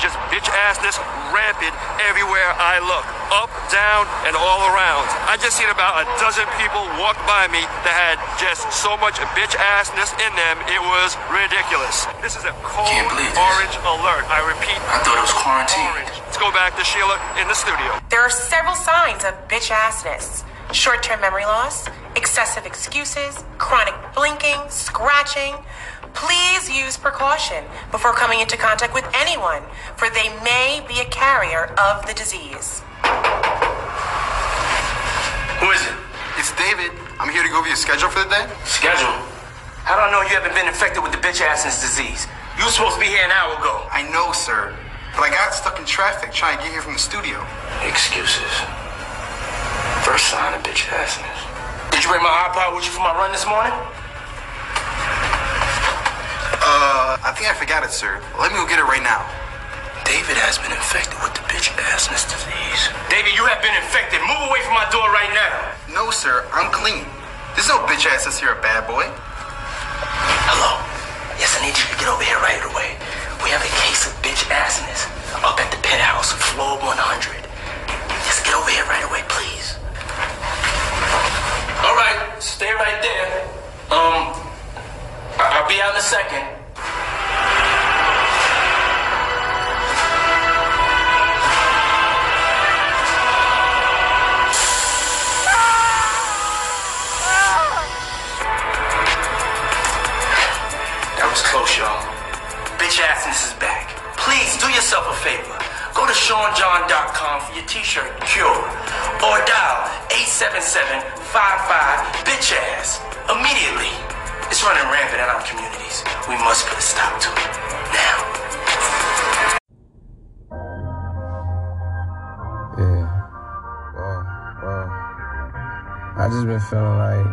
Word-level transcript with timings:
is 0.00 0.08
just 0.08 0.16
bitch 0.32 0.48
assness 0.48 0.96
rampant 1.28 1.76
everywhere 2.08 2.56
I 2.56 2.80
look. 2.80 3.04
Up, 3.30 3.52
down, 3.68 4.08
and 4.26 4.34
all 4.34 4.72
around. 4.72 5.06
I 5.28 5.36
just 5.36 5.60
seen 5.60 5.68
about 5.68 6.00
a 6.00 6.04
dozen 6.16 6.48
people 6.56 6.82
walk 6.96 7.20
by 7.28 7.46
me 7.52 7.60
that 7.84 7.92
had 7.94 8.16
just 8.40 8.64
so 8.72 8.96
much 8.96 9.20
bitch 9.36 9.52
assness 9.54 10.10
in 10.18 10.32
them, 10.34 10.56
it 10.72 10.80
was 10.80 11.14
ridiculous. 11.30 12.08
This 12.24 12.34
is 12.34 12.48
a 12.48 12.54
cold 12.64 12.88
orange 13.36 13.76
alert. 13.84 14.24
I 14.26 14.40
repeat, 14.48 14.80
I 14.88 15.04
thought 15.04 15.20
it 15.20 15.24
was 15.28 15.36
quarantine. 15.36 15.84
Orange. 15.94 16.16
Let's 16.24 16.40
go 16.40 16.50
back 16.50 16.74
to 16.80 16.84
Sheila 16.84 17.20
in 17.38 17.46
the 17.46 17.54
studio. 17.54 18.00
There 18.08 18.24
are 18.24 18.32
several 18.32 18.74
signs 18.74 19.22
of 19.22 19.36
bitch 19.46 19.68
assness 19.68 20.48
short 20.72 21.02
term 21.02 21.20
memory 21.20 21.44
loss, 21.44 21.88
excessive 22.16 22.64
excuses, 22.64 23.44
chronic 23.58 23.94
blinking, 24.14 24.58
scratching. 24.68 25.54
Please 26.14 26.70
use 26.70 26.96
precaution 26.96 27.64
before 27.90 28.12
coming 28.12 28.40
into 28.40 28.56
contact 28.56 28.94
with 28.94 29.06
anyone, 29.14 29.62
for 29.96 30.10
they 30.10 30.28
may 30.42 30.84
be 30.86 31.00
a 31.00 31.06
carrier 31.06 31.72
of 31.78 32.06
the 32.06 32.14
disease. 32.14 32.82
Who 35.60 35.70
is 35.70 35.82
it? 35.84 35.94
It's 36.38 36.56
David. 36.56 36.90
I'm 37.20 37.28
here 37.28 37.42
to 37.42 37.48
go 37.48 37.58
over 37.58 37.68
your 37.68 37.76
schedule 37.76 38.08
for 38.08 38.24
the 38.24 38.30
day. 38.30 38.48
Schedule? 38.64 39.12
How 39.84 39.96
do 39.96 40.02
I 40.02 40.10
know 40.10 40.22
you 40.22 40.32
haven't 40.32 40.54
been 40.54 40.68
infected 40.68 41.02
with 41.02 41.12
the 41.12 41.18
bitch 41.18 41.44
assness 41.44 41.80
disease? 41.80 42.26
You 42.56 42.64
were 42.64 42.72
supposed 42.72 42.96
to 42.96 43.00
be 43.00 43.08
here 43.08 43.24
an 43.24 43.30
hour 43.30 43.56
ago. 43.60 43.84
I 43.92 44.08
know, 44.08 44.32
sir. 44.32 44.76
But 45.16 45.28
I 45.28 45.30
got 45.30 45.52
stuck 45.52 45.78
in 45.78 45.84
traffic 45.84 46.32
trying 46.32 46.58
to 46.58 46.64
get 46.64 46.72
here 46.72 46.82
from 46.82 46.94
the 46.94 47.02
studio. 47.02 47.44
Excuses. 47.84 48.52
First 50.00 50.32
sign 50.32 50.54
of 50.54 50.62
bitch 50.64 50.88
assness. 50.88 51.44
Did 51.92 52.04
you 52.04 52.10
bring 52.10 52.22
my 52.22 52.32
iPod 52.48 52.74
with 52.74 52.84
you 52.84 52.92
for 52.92 53.04
my 53.04 53.12
run 53.12 53.32
this 53.32 53.44
morning? 53.44 53.72
Think 57.40 57.56
I 57.56 57.56
forgot 57.56 57.88
it, 57.88 57.92
sir. 57.96 58.20
Let 58.36 58.52
me 58.52 58.60
go 58.60 58.68
get 58.68 58.76
it 58.76 58.84
right 58.84 59.00
now. 59.00 59.24
David 60.04 60.36
has 60.44 60.60
been 60.60 60.76
infected 60.76 61.16
with 61.24 61.32
the 61.32 61.40
bitch 61.48 61.72
assness 61.88 62.28
disease. 62.28 62.82
David, 63.08 63.32
you 63.32 63.48
have 63.48 63.64
been 63.64 63.72
infected. 63.80 64.20
Move 64.28 64.44
away 64.52 64.60
from 64.60 64.76
my 64.76 64.84
door 64.92 65.08
right 65.08 65.32
now. 65.32 65.72
No, 65.88 66.12
sir. 66.12 66.44
I'm 66.52 66.68
clean. 66.68 67.08
There's 67.56 67.72
no 67.72 67.80
bitch 67.88 68.04
assness 68.04 68.36
here, 68.36 68.52
a 68.52 68.60
bad 68.60 68.84
boy. 68.84 69.08
Hello. 70.52 70.84
Yes, 71.40 71.56
I 71.56 71.64
need 71.64 71.72
you 71.72 71.86
to 71.88 71.96
get 71.96 72.12
over 72.12 72.20
here 72.20 72.36
right 72.44 72.60
away. 72.60 73.00
We 73.40 73.48
have 73.56 73.64
a 73.64 73.72
case 73.88 74.04
of 74.04 74.12
bitch 74.20 74.44
assness 74.52 75.08
up 75.40 75.56
at 75.56 75.72
the 75.72 75.80
penthouse, 75.80 76.36
floor 76.36 76.76
100. 76.76 76.92
Just 78.28 78.44
get 78.44 78.52
over 78.52 78.68
here 78.68 78.84
right 78.84 79.08
away, 79.08 79.24
please. 79.32 79.80
All 81.88 81.96
right, 81.96 82.36
stay 82.36 82.68
right 82.76 83.00
there. 83.00 83.48
Um, 83.88 84.36
I- 85.40 85.56
I'll 85.56 85.68
be 85.72 85.80
out 85.80 85.96
in 85.96 86.04
a 86.04 86.04
second. 86.04 86.59
Y'all. 101.80 102.04
Bitch 102.76 103.00
assness 103.00 103.48
is 103.48 103.56
back. 103.56 103.88
Please 104.20 104.52
do 104.60 104.68
yourself 104.68 105.08
a 105.08 105.16
favor. 105.24 105.56
Go 105.96 106.04
to 106.04 106.12
SeanJohn.com 106.12 107.40
for 107.40 107.56
your 107.56 107.64
t-shirt 107.64 108.12
cure. 108.28 108.60
Or 109.24 109.40
dial 109.48 109.88
877-55 110.12 111.24
bitch 112.28 112.52
ass 112.52 113.00
immediately. 113.32 113.88
It's 114.52 114.60
running 114.62 114.84
rampant 114.92 115.24
in 115.24 115.28
our 115.32 115.40
communities. 115.48 116.04
We 116.28 116.36
must 116.44 116.68
put 116.68 116.76
a 116.76 116.84
stop 116.84 117.16
to 117.16 117.32
it. 117.32 117.52
Now. 117.96 118.16
Yeah. 122.76 123.08
Wow. 123.96 124.20
Wow. 124.62 124.84
I 126.18 126.28
just 126.28 126.44
been 126.46 126.60
feeling 126.60 126.98
like 127.00 127.24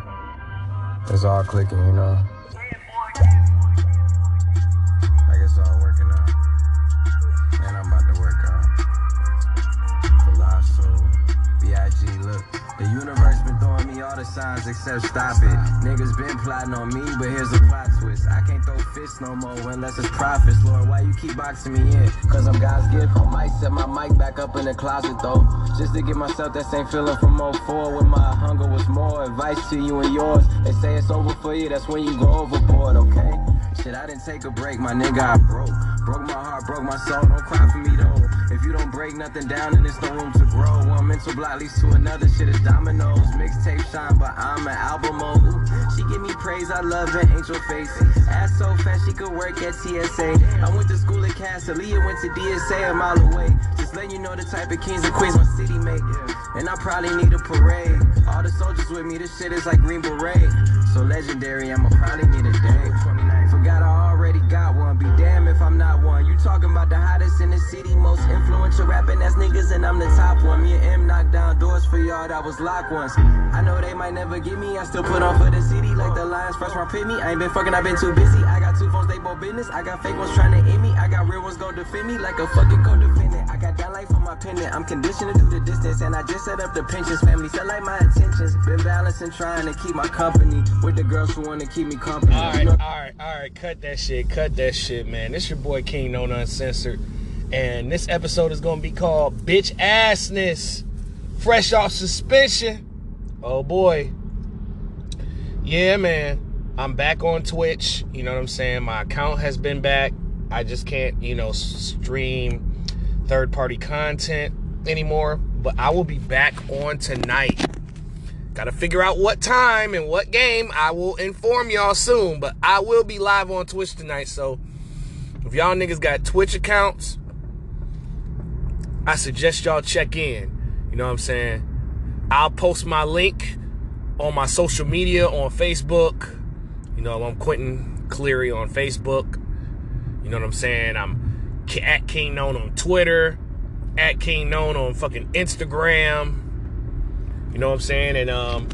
it's 1.11 1.25
all 1.25 1.43
clicking, 1.43 1.85
you 1.85 1.91
know. 1.93 2.17
Signs 14.37 14.67
except 14.67 15.01
stop 15.01 15.37
it. 15.41 15.57
Niggas 15.81 16.15
been 16.15 16.37
plotting 16.39 16.73
on 16.73 16.89
me, 16.89 17.01
but 17.17 17.29
here's 17.29 17.51
a 17.53 17.59
plot 17.69 17.89
twist. 17.99 18.27
I 18.29 18.41
can't 18.41 18.63
throw 18.63 18.77
fists 18.93 19.19
no 19.19 19.35
more 19.35 19.71
unless 19.71 19.97
it's 19.97 20.09
profits. 20.09 20.63
Lord, 20.63 20.87
why 20.87 21.01
you 21.01 21.13
keep 21.15 21.35
boxing 21.35 21.73
me 21.73 21.81
in? 21.81 22.09
Cause 22.29 22.45
I'm 22.47 22.59
God's 22.59 22.87
gift. 22.93 23.11
I 23.15 23.25
might 23.31 23.49
set 23.59 23.71
my 23.71 23.87
mic 23.87 24.15
back 24.17 24.37
up 24.37 24.55
in 24.55 24.65
the 24.65 24.75
closet 24.75 25.17
though. 25.23 25.41
Just 25.79 25.95
to 25.95 26.03
give 26.03 26.17
myself 26.17 26.53
that 26.53 26.65
same 26.65 26.85
feeling 26.85 27.17
from 27.17 27.37
04 27.37 27.95
when 27.95 28.07
my 28.09 28.35
hunger 28.35 28.67
was 28.67 28.87
more. 28.87 29.23
Advice 29.23 29.69
to 29.71 29.75
you 29.75 29.99
and 30.01 30.13
yours. 30.13 30.45
They 30.63 30.73
say 30.73 30.95
it's 30.95 31.09
over 31.09 31.33
for 31.41 31.55
you, 31.55 31.69
that's 31.69 31.87
when 31.87 32.03
you 32.03 32.15
go 32.19 32.29
overboard, 32.29 32.95
okay? 32.95 33.46
Shit, 33.83 33.93
I 33.93 34.07
didn't 34.07 34.25
take 34.25 34.43
a 34.43 34.51
break, 34.51 34.79
my 34.79 34.93
nigga, 34.93 35.21
I 35.21 35.37
broke. 35.37 35.69
Broke 36.05 36.21
my 36.21 36.33
heart, 36.33 36.65
broke 36.65 36.83
my 36.83 36.97
soul, 36.97 37.21
don't 37.21 37.43
cry 37.43 37.69
for 37.69 37.77
me 37.79 37.95
though. 37.95 38.15
If 38.49 38.63
you 38.63 38.71
don't 38.71 38.89
break 38.91 39.13
nothing 39.15 39.47
down, 39.47 39.73
then 39.73 39.83
there's 39.83 40.01
no 40.01 40.13
room 40.15 40.31
to 40.33 40.45
grow. 40.45 40.87
One 40.87 41.05
mental 41.05 41.35
block 41.35 41.59
leads 41.59 41.79
to 41.81 41.89
another, 41.91 42.29
shit 42.29 42.47
is 42.47 42.59
dominoes. 42.61 43.27
Mixtape 43.35 43.83
shine, 43.91 44.17
but 44.17 44.33
I'm 44.37 44.65
an 44.67 44.77
album 44.77 45.17
mode. 45.17 45.67
She 45.95 46.03
give 46.07 46.21
me 46.21 46.29
praise, 46.39 46.71
I 46.71 46.79
love 46.79 47.09
her 47.09 47.21
angel 47.21 47.59
face. 47.67 47.91
Ass 48.29 48.57
so 48.57 48.73
fast, 48.77 49.05
she 49.05 49.13
could 49.13 49.31
work 49.31 49.61
at 49.61 49.75
TSA. 49.75 50.39
I 50.63 50.75
went 50.75 50.87
to 50.87 50.97
school 50.97 51.23
at 51.25 51.35
Cass 51.35 51.65
Tech, 51.65 51.77
went 51.77 52.19
to 52.21 52.29
DSA 52.29 52.91
a 52.91 52.93
mile 52.93 53.19
away. 53.19 53.49
Just 53.77 53.93
letting 53.93 54.11
you 54.11 54.19
know 54.19 54.33
the 54.33 54.43
type 54.43 54.71
of 54.71 54.79
kings 54.81 55.03
and 55.03 55.13
queens 55.13 55.35
my 55.35 55.43
city 55.43 55.77
make. 55.77 56.01
And 56.55 56.69
I 56.69 56.75
probably 56.79 57.15
need 57.21 57.33
a 57.33 57.39
parade. 57.39 57.99
All 58.27 58.41
the 58.41 58.49
soldiers 58.49 58.89
with 58.89 59.05
me, 59.05 59.17
this 59.17 59.37
shit 59.37 59.51
is 59.51 59.65
like 59.65 59.79
Green 59.81 60.01
Beret. 60.01 60.49
So 60.93 61.01
legendary, 61.03 61.71
I'ma 61.71 61.89
probably 61.89 62.27
need 62.29 62.45
a 62.45 62.53
day. 62.53 63.36
Already 64.27 64.45
got 64.49 64.75
one. 64.75 64.97
Be 64.97 65.05
damn 65.15 65.47
if 65.47 65.61
I'm 65.61 65.77
not 65.77 66.03
one. 66.03 66.25
You 66.25 66.35
talking 66.37 66.69
about 66.69 66.89
the 66.89 66.97
hottest 66.97 67.39
in 67.39 67.49
the 67.49 67.57
city, 67.71 67.95
most 67.95 68.19
influential 68.27 68.85
rapping 68.85 69.21
ass 69.21 69.35
niggas, 69.35 69.71
and 69.71 69.85
I'm 69.85 69.99
the 69.99 70.07
top 70.19 70.43
one. 70.43 70.63
Me 70.63 70.73
and 70.73 70.83
M 70.83 71.07
knocked 71.07 71.31
down 71.31 71.57
doors 71.59 71.85
for 71.85 71.97
y'all 71.97 72.27
that 72.27 72.43
was 72.43 72.59
locked 72.59 72.91
once. 72.91 73.17
I 73.17 73.61
know 73.61 73.79
they 73.79 73.93
might 73.93 74.13
never 74.13 74.37
get 74.39 74.59
me. 74.59 74.77
I 74.77 74.83
still 74.83 75.03
put 75.03 75.23
on 75.23 75.39
for 75.39 75.49
the 75.49 75.61
city 75.61 75.95
like 75.95 76.13
the 76.13 76.25
Lions 76.25 76.57
first 76.57 76.75
round 76.75 76.91
pick 76.91 77.07
me. 77.07 77.15
I 77.15 77.31
ain't 77.31 77.39
been 77.39 77.49
fucking, 77.51 77.73
I've 77.73 77.85
been 77.85 77.95
too 77.95 78.13
busy. 78.13 78.43
I 78.43 78.59
got 78.59 78.66
two 78.79 78.89
phones, 78.91 79.07
they 79.07 79.17
both 79.19 79.39
business. 79.39 79.69
I 79.69 79.81
got 79.83 80.01
fake 80.03 80.15
ones 80.17 80.33
trying 80.35 80.51
to 80.51 80.71
end 80.71 80.81
me. 80.81 80.89
I 80.91 81.07
got 81.07 81.27
real 81.27 81.41
ones 81.41 81.57
gon' 81.57 81.75
defend 81.75 82.07
me 82.07 82.17
like 82.17 82.37
a 82.39 82.47
fucking 82.47 82.83
co-defendant. 82.83 83.49
I 83.49 83.57
got 83.57 83.77
that 83.77 83.91
life 83.91 84.09
on 84.13 84.23
my 84.23 84.35
pendant. 84.35 84.73
I'm 84.73 84.83
conditioned 84.83 85.33
to 85.33 85.39
do 85.39 85.49
the 85.49 85.59
distance, 85.59 86.01
and 86.01 86.15
I 86.15 86.23
just 86.23 86.45
set 86.45 86.59
up 86.59 86.73
the 86.73 86.83
pensions. 86.83 87.19
Family 87.21 87.49
set 87.49 87.65
like 87.65 87.83
my 87.83 87.97
intentions. 87.99 88.55
Been 88.65 88.83
balancing, 88.83 89.31
trying 89.31 89.65
to 89.71 89.79
keep 89.79 89.95
my 89.95 90.07
company 90.07 90.63
with 90.83 90.95
the 90.95 91.03
girls 91.03 91.31
who 91.33 91.41
wanna 91.41 91.65
keep 91.65 91.87
me 91.87 91.95
company. 91.95 92.35
All 92.35 92.51
You 92.51 92.57
right, 92.57 92.65
know- 92.65 92.71
all 92.71 92.99
right, 92.99 93.13
all 93.19 93.39
right. 93.39 93.53
Cut 93.55 93.81
that 93.81 93.99
shit. 93.99 94.29
Cut 94.29 94.55
that 94.57 94.75
shit, 94.75 95.07
man. 95.07 95.31
This 95.31 95.49
your 95.49 95.57
boy 95.57 95.81
King 95.83 96.11
Known 96.11 96.31
Uncensored, 96.31 96.99
and 97.51 97.91
this 97.91 98.07
episode 98.09 98.51
is 98.51 98.59
gonna 98.61 98.81
be 98.81 98.91
called 98.91 99.37
"Bitch 99.45 99.75
Assness." 99.77 100.83
Fresh 101.39 101.71
off 101.73 101.91
suspension. 101.91 102.85
Oh 103.43 103.63
boy. 103.63 104.11
Yeah, 105.63 105.97
man. 105.97 106.39
I'm 106.79 106.93
back 106.93 107.23
on 107.23 107.41
Twitch. 107.41 108.05
You 108.13 108.21
know 108.21 108.31
what 108.31 108.39
I'm 108.39 108.47
saying? 108.47 108.83
My 108.83 109.01
account 109.01 109.39
has 109.39 109.57
been 109.57 109.81
back. 109.81 110.13
I 110.51 110.63
just 110.63 110.85
can't, 110.85 111.21
you 111.23 111.33
know, 111.33 111.51
stream 111.51 112.85
third 113.25 113.51
party 113.51 113.77
content 113.77 114.53
anymore. 114.87 115.37
But 115.37 115.79
I 115.79 115.89
will 115.89 116.03
be 116.03 116.19
back 116.19 116.53
on 116.69 116.99
tonight. 116.99 117.65
Got 118.53 118.65
to 118.65 118.71
figure 118.71 119.01
out 119.01 119.17
what 119.17 119.41
time 119.41 119.95
and 119.95 120.07
what 120.07 120.29
game. 120.29 120.71
I 120.75 120.91
will 120.91 121.15
inform 121.15 121.71
y'all 121.71 121.95
soon, 121.95 122.39
but 122.39 122.55
I 122.61 122.79
will 122.79 123.03
be 123.03 123.17
live 123.17 123.49
on 123.49 123.65
Twitch 123.65 123.95
tonight. 123.95 124.27
So 124.27 124.59
if 125.45 125.55
y'all 125.55 125.75
niggas 125.75 125.99
got 125.99 126.25
Twitch 126.25 126.53
accounts, 126.53 127.17
I 129.07 129.15
suggest 129.15 129.65
y'all 129.65 129.81
check 129.81 130.15
in. 130.15 130.87
You 130.91 130.97
know 130.97 131.05
what 131.05 131.11
I'm 131.11 131.17
saying? 131.17 132.27
I'll 132.29 132.51
post 132.51 132.85
my 132.85 133.03
link 133.03 133.57
on 134.19 134.35
my 134.35 134.45
social 134.45 134.85
media 134.85 135.27
on 135.27 135.49
Facebook. 135.49 136.36
You 136.97 137.03
know, 137.03 137.23
I'm 137.23 137.35
Quentin 137.35 138.07
Cleary 138.09 138.49
on 138.49 138.69
Facebook. 138.69 139.39
You 140.23 140.31
know 140.31 140.37
what 140.37 140.43
I'm 140.43 140.51
saying? 140.51 140.97
I'm 140.97 141.63
at 141.83 142.07
King 142.07 142.33
Known 142.33 142.57
on 142.57 142.75
Twitter, 142.75 143.37
at 143.99 144.19
King 144.19 144.49
Known 144.49 144.75
on 144.75 144.95
fucking 144.95 145.27
Instagram. 145.33 146.43
You 147.53 147.59
know 147.59 147.67
what 147.67 147.75
I'm 147.75 147.79
saying? 147.81 148.17
And 148.17 148.31
um, 148.31 148.67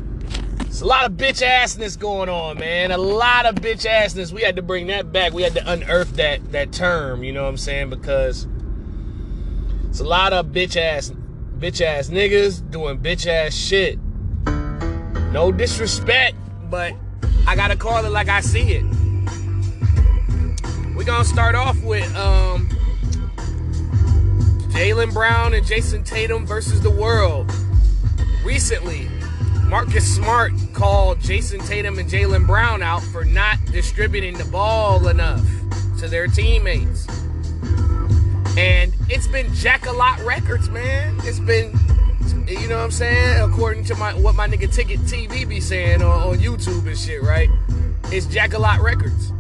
it's 0.62 0.80
a 0.80 0.86
lot 0.86 1.06
of 1.06 1.18
bitch 1.18 1.46
assness 1.46 2.00
going 2.00 2.30
on, 2.30 2.58
man. 2.58 2.92
A 2.92 2.98
lot 2.98 3.46
of 3.46 3.56
bitch 3.56 3.86
assness. 3.86 4.32
We 4.32 4.42
had 4.42 4.56
to 4.56 4.62
bring 4.62 4.88
that 4.88 5.12
back. 5.12 5.34
We 5.34 5.44
had 5.44 5.54
to 5.56 5.70
unearth 5.70 6.16
that 6.16 6.54
that 6.54 6.72
term. 6.72 7.26
You 7.26 7.34
know 7.34 7.44
what 7.44 7.50
I'm 7.50 7.58
saying? 7.58 7.90
Because 7.90 8.48
it's 9.90 10.00
a 10.00 10.06
lot 10.06 10.32
of 10.32 10.48
bitch 10.48 10.78
ass 10.78 11.12
bitch 11.60 11.82
ass 11.82 12.08
niggas 12.08 12.72
doing 12.72 13.00
bitch 13.00 13.28
ass 13.28 13.54
shit. 13.54 14.00
No 15.34 15.52
disrespect, 15.52 16.38
but 16.70 16.94
I 17.46 17.56
gotta 17.56 17.76
call 17.76 18.06
it 18.06 18.10
like 18.10 18.30
I 18.30 18.42
see 18.42 18.74
it. 18.74 18.84
We're 20.96 21.04
gonna 21.04 21.26
start 21.26 21.56
off 21.56 21.82
with 21.84 22.16
um 22.16 22.68
Jaylen 24.70 25.14
Brown 25.14 25.54
and 25.54 25.66
Jayson 25.66 26.04
Tatum 26.04 26.46
versus 26.46 26.82
the 26.82 26.90
world. 26.90 27.52
Recently, 28.44 29.08
Marcus 29.66 30.16
Smart 30.16 30.52
called 30.74 31.20
Jayson 31.20 31.60
Tatum 31.66 32.00
and 32.00 32.10
Jaylen 32.10 32.46
Brown 32.46 32.82
out 32.82 33.02
for 33.04 33.24
not 33.24 33.58
distributing 33.72 34.38
the 34.38 34.46
ball 34.46 35.08
enough 35.08 35.46
to 36.00 36.08
their 36.08 36.28
teammates. 36.28 37.08
And 38.58 38.94
it's 39.10 39.28
been 39.28 39.52
Jack 39.54 39.86
a 39.88 39.92
lot 39.92 40.20
records, 40.22 40.70
man. 40.70 41.16
It's 41.24 41.40
been, 41.40 41.72
you 42.48 42.68
know 42.68 42.78
what 42.78 42.84
I'm 42.84 42.92
saying? 42.92 43.42
According 43.42 43.86
to 43.86 43.96
my 43.96 44.14
what 44.14 44.36
my 44.36 44.48
nigga 44.48 44.74
Ticket 44.74 45.00
TV 45.02 45.48
be 45.48 45.60
saying 45.60 46.02
on, 46.02 46.30
on 46.30 46.38
YouTube 46.38 46.86
and 46.88 46.98
shit, 46.98 47.22
right? 47.22 47.50
It's 48.06 48.26
Jack 48.26 48.54
a 48.54 48.60
lot 48.60 48.82
records. 48.82 49.32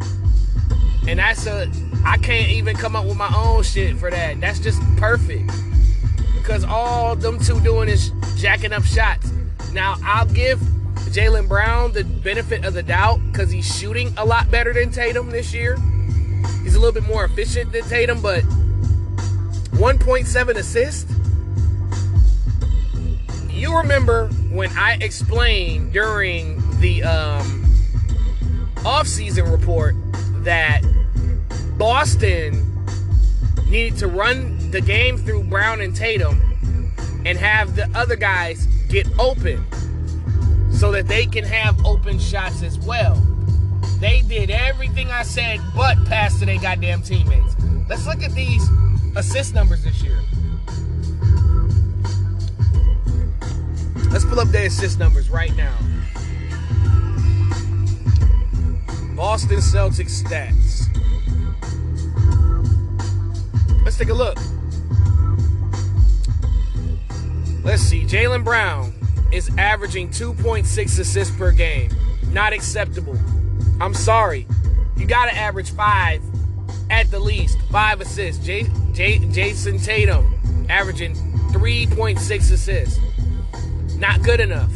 And 1.07 1.19
that's 1.19 1.45
a, 1.47 1.69
I 2.05 2.17
can't 2.17 2.49
even 2.49 2.77
come 2.77 2.95
up 2.95 3.05
with 3.05 3.17
my 3.17 3.31
own 3.35 3.63
shit 3.63 3.97
for 3.97 4.09
that. 4.09 4.39
That's 4.39 4.59
just 4.59 4.81
perfect. 4.97 5.51
Because 6.35 6.63
all 6.63 7.15
them 7.15 7.39
two 7.39 7.59
doing 7.59 7.89
is 7.89 8.11
jacking 8.37 8.71
up 8.71 8.83
shots. 8.83 9.31
Now, 9.73 9.95
I'll 10.03 10.25
give 10.25 10.59
Jaylen 11.09 11.47
Brown 11.47 11.91
the 11.91 12.03
benefit 12.03 12.63
of 12.63 12.73
the 12.73 12.83
doubt 12.83 13.19
because 13.31 13.51
he's 13.51 13.65
shooting 13.65 14.13
a 14.17 14.25
lot 14.25 14.49
better 14.49 14.73
than 14.73 14.91
Tatum 14.91 15.29
this 15.29 15.53
year. 15.53 15.77
He's 16.63 16.75
a 16.75 16.79
little 16.79 16.93
bit 16.93 17.03
more 17.03 17.25
efficient 17.25 17.71
than 17.73 17.83
Tatum, 17.83 18.21
but 18.21 18.43
1.7 19.73 20.55
assists. 20.55 21.13
You 23.53 23.77
remember 23.77 24.27
when 24.51 24.71
I 24.71 24.97
explained 24.99 25.93
during 25.93 26.57
the 26.79 27.03
um, 27.03 27.65
off-season 28.83 29.49
report 29.49 29.95
that 30.43 30.81
Boston 31.77 32.85
needed 33.69 33.97
to 33.99 34.07
run 34.07 34.71
the 34.71 34.81
game 34.81 35.17
through 35.17 35.43
Brown 35.43 35.81
and 35.81 35.95
Tatum 35.95 36.41
and 37.25 37.37
have 37.37 37.75
the 37.75 37.87
other 37.95 38.15
guys 38.15 38.65
get 38.89 39.07
open 39.19 39.63
so 40.71 40.91
that 40.91 41.07
they 41.07 41.27
can 41.27 41.43
have 41.43 41.85
open 41.85 42.17
shots 42.17 42.63
as 42.63 42.79
well. 42.79 43.15
They 43.99 44.21
did 44.21 44.49
everything 44.49 45.11
I 45.11 45.23
said 45.23 45.61
but 45.75 46.03
pass 46.05 46.39
to 46.39 46.45
their 46.45 46.59
goddamn 46.59 47.03
teammates. 47.03 47.55
Let's 47.87 48.07
look 48.07 48.23
at 48.23 48.33
these 48.33 48.67
assist 49.15 49.53
numbers 49.53 49.83
this 49.83 50.01
year. 50.01 50.19
Let's 54.13 54.25
pull 54.25 54.39
up 54.39 54.49
their 54.49 54.67
assist 54.67 54.99
numbers 54.99 55.31
right 55.31 55.55
now. 55.55 55.75
Boston 59.15 59.57
Celtics 59.57 60.21
stats. 60.21 60.85
Let's 63.83 63.97
take 63.97 64.09
a 64.09 64.13
look. 64.13 64.37
Let's 67.63 67.81
see. 67.81 68.03
Jaylen 68.03 68.43
Brown 68.43 68.93
is 69.31 69.49
averaging 69.57 70.09
2.6 70.09 70.99
assists 70.99 71.35
per 71.35 71.51
game. 71.51 71.89
Not 72.27 72.53
acceptable. 72.53 73.17
I'm 73.81 73.95
sorry. 73.95 74.45
You 74.95 75.07
got 75.07 75.25
to 75.25 75.35
average 75.35 75.71
five 75.71 76.21
at 76.91 77.09
the 77.09 77.19
least. 77.19 77.57
Five 77.71 77.99
assists. 77.99 78.45
J- 78.45 78.69
J- 78.93 79.21
Jayson 79.31 79.83
Tatum 79.83 80.67
averaging 80.69 81.15
3.6 81.51 82.51
assists. 82.51 82.99
Not 84.03 84.21
good 84.21 84.39
enough. 84.41 84.69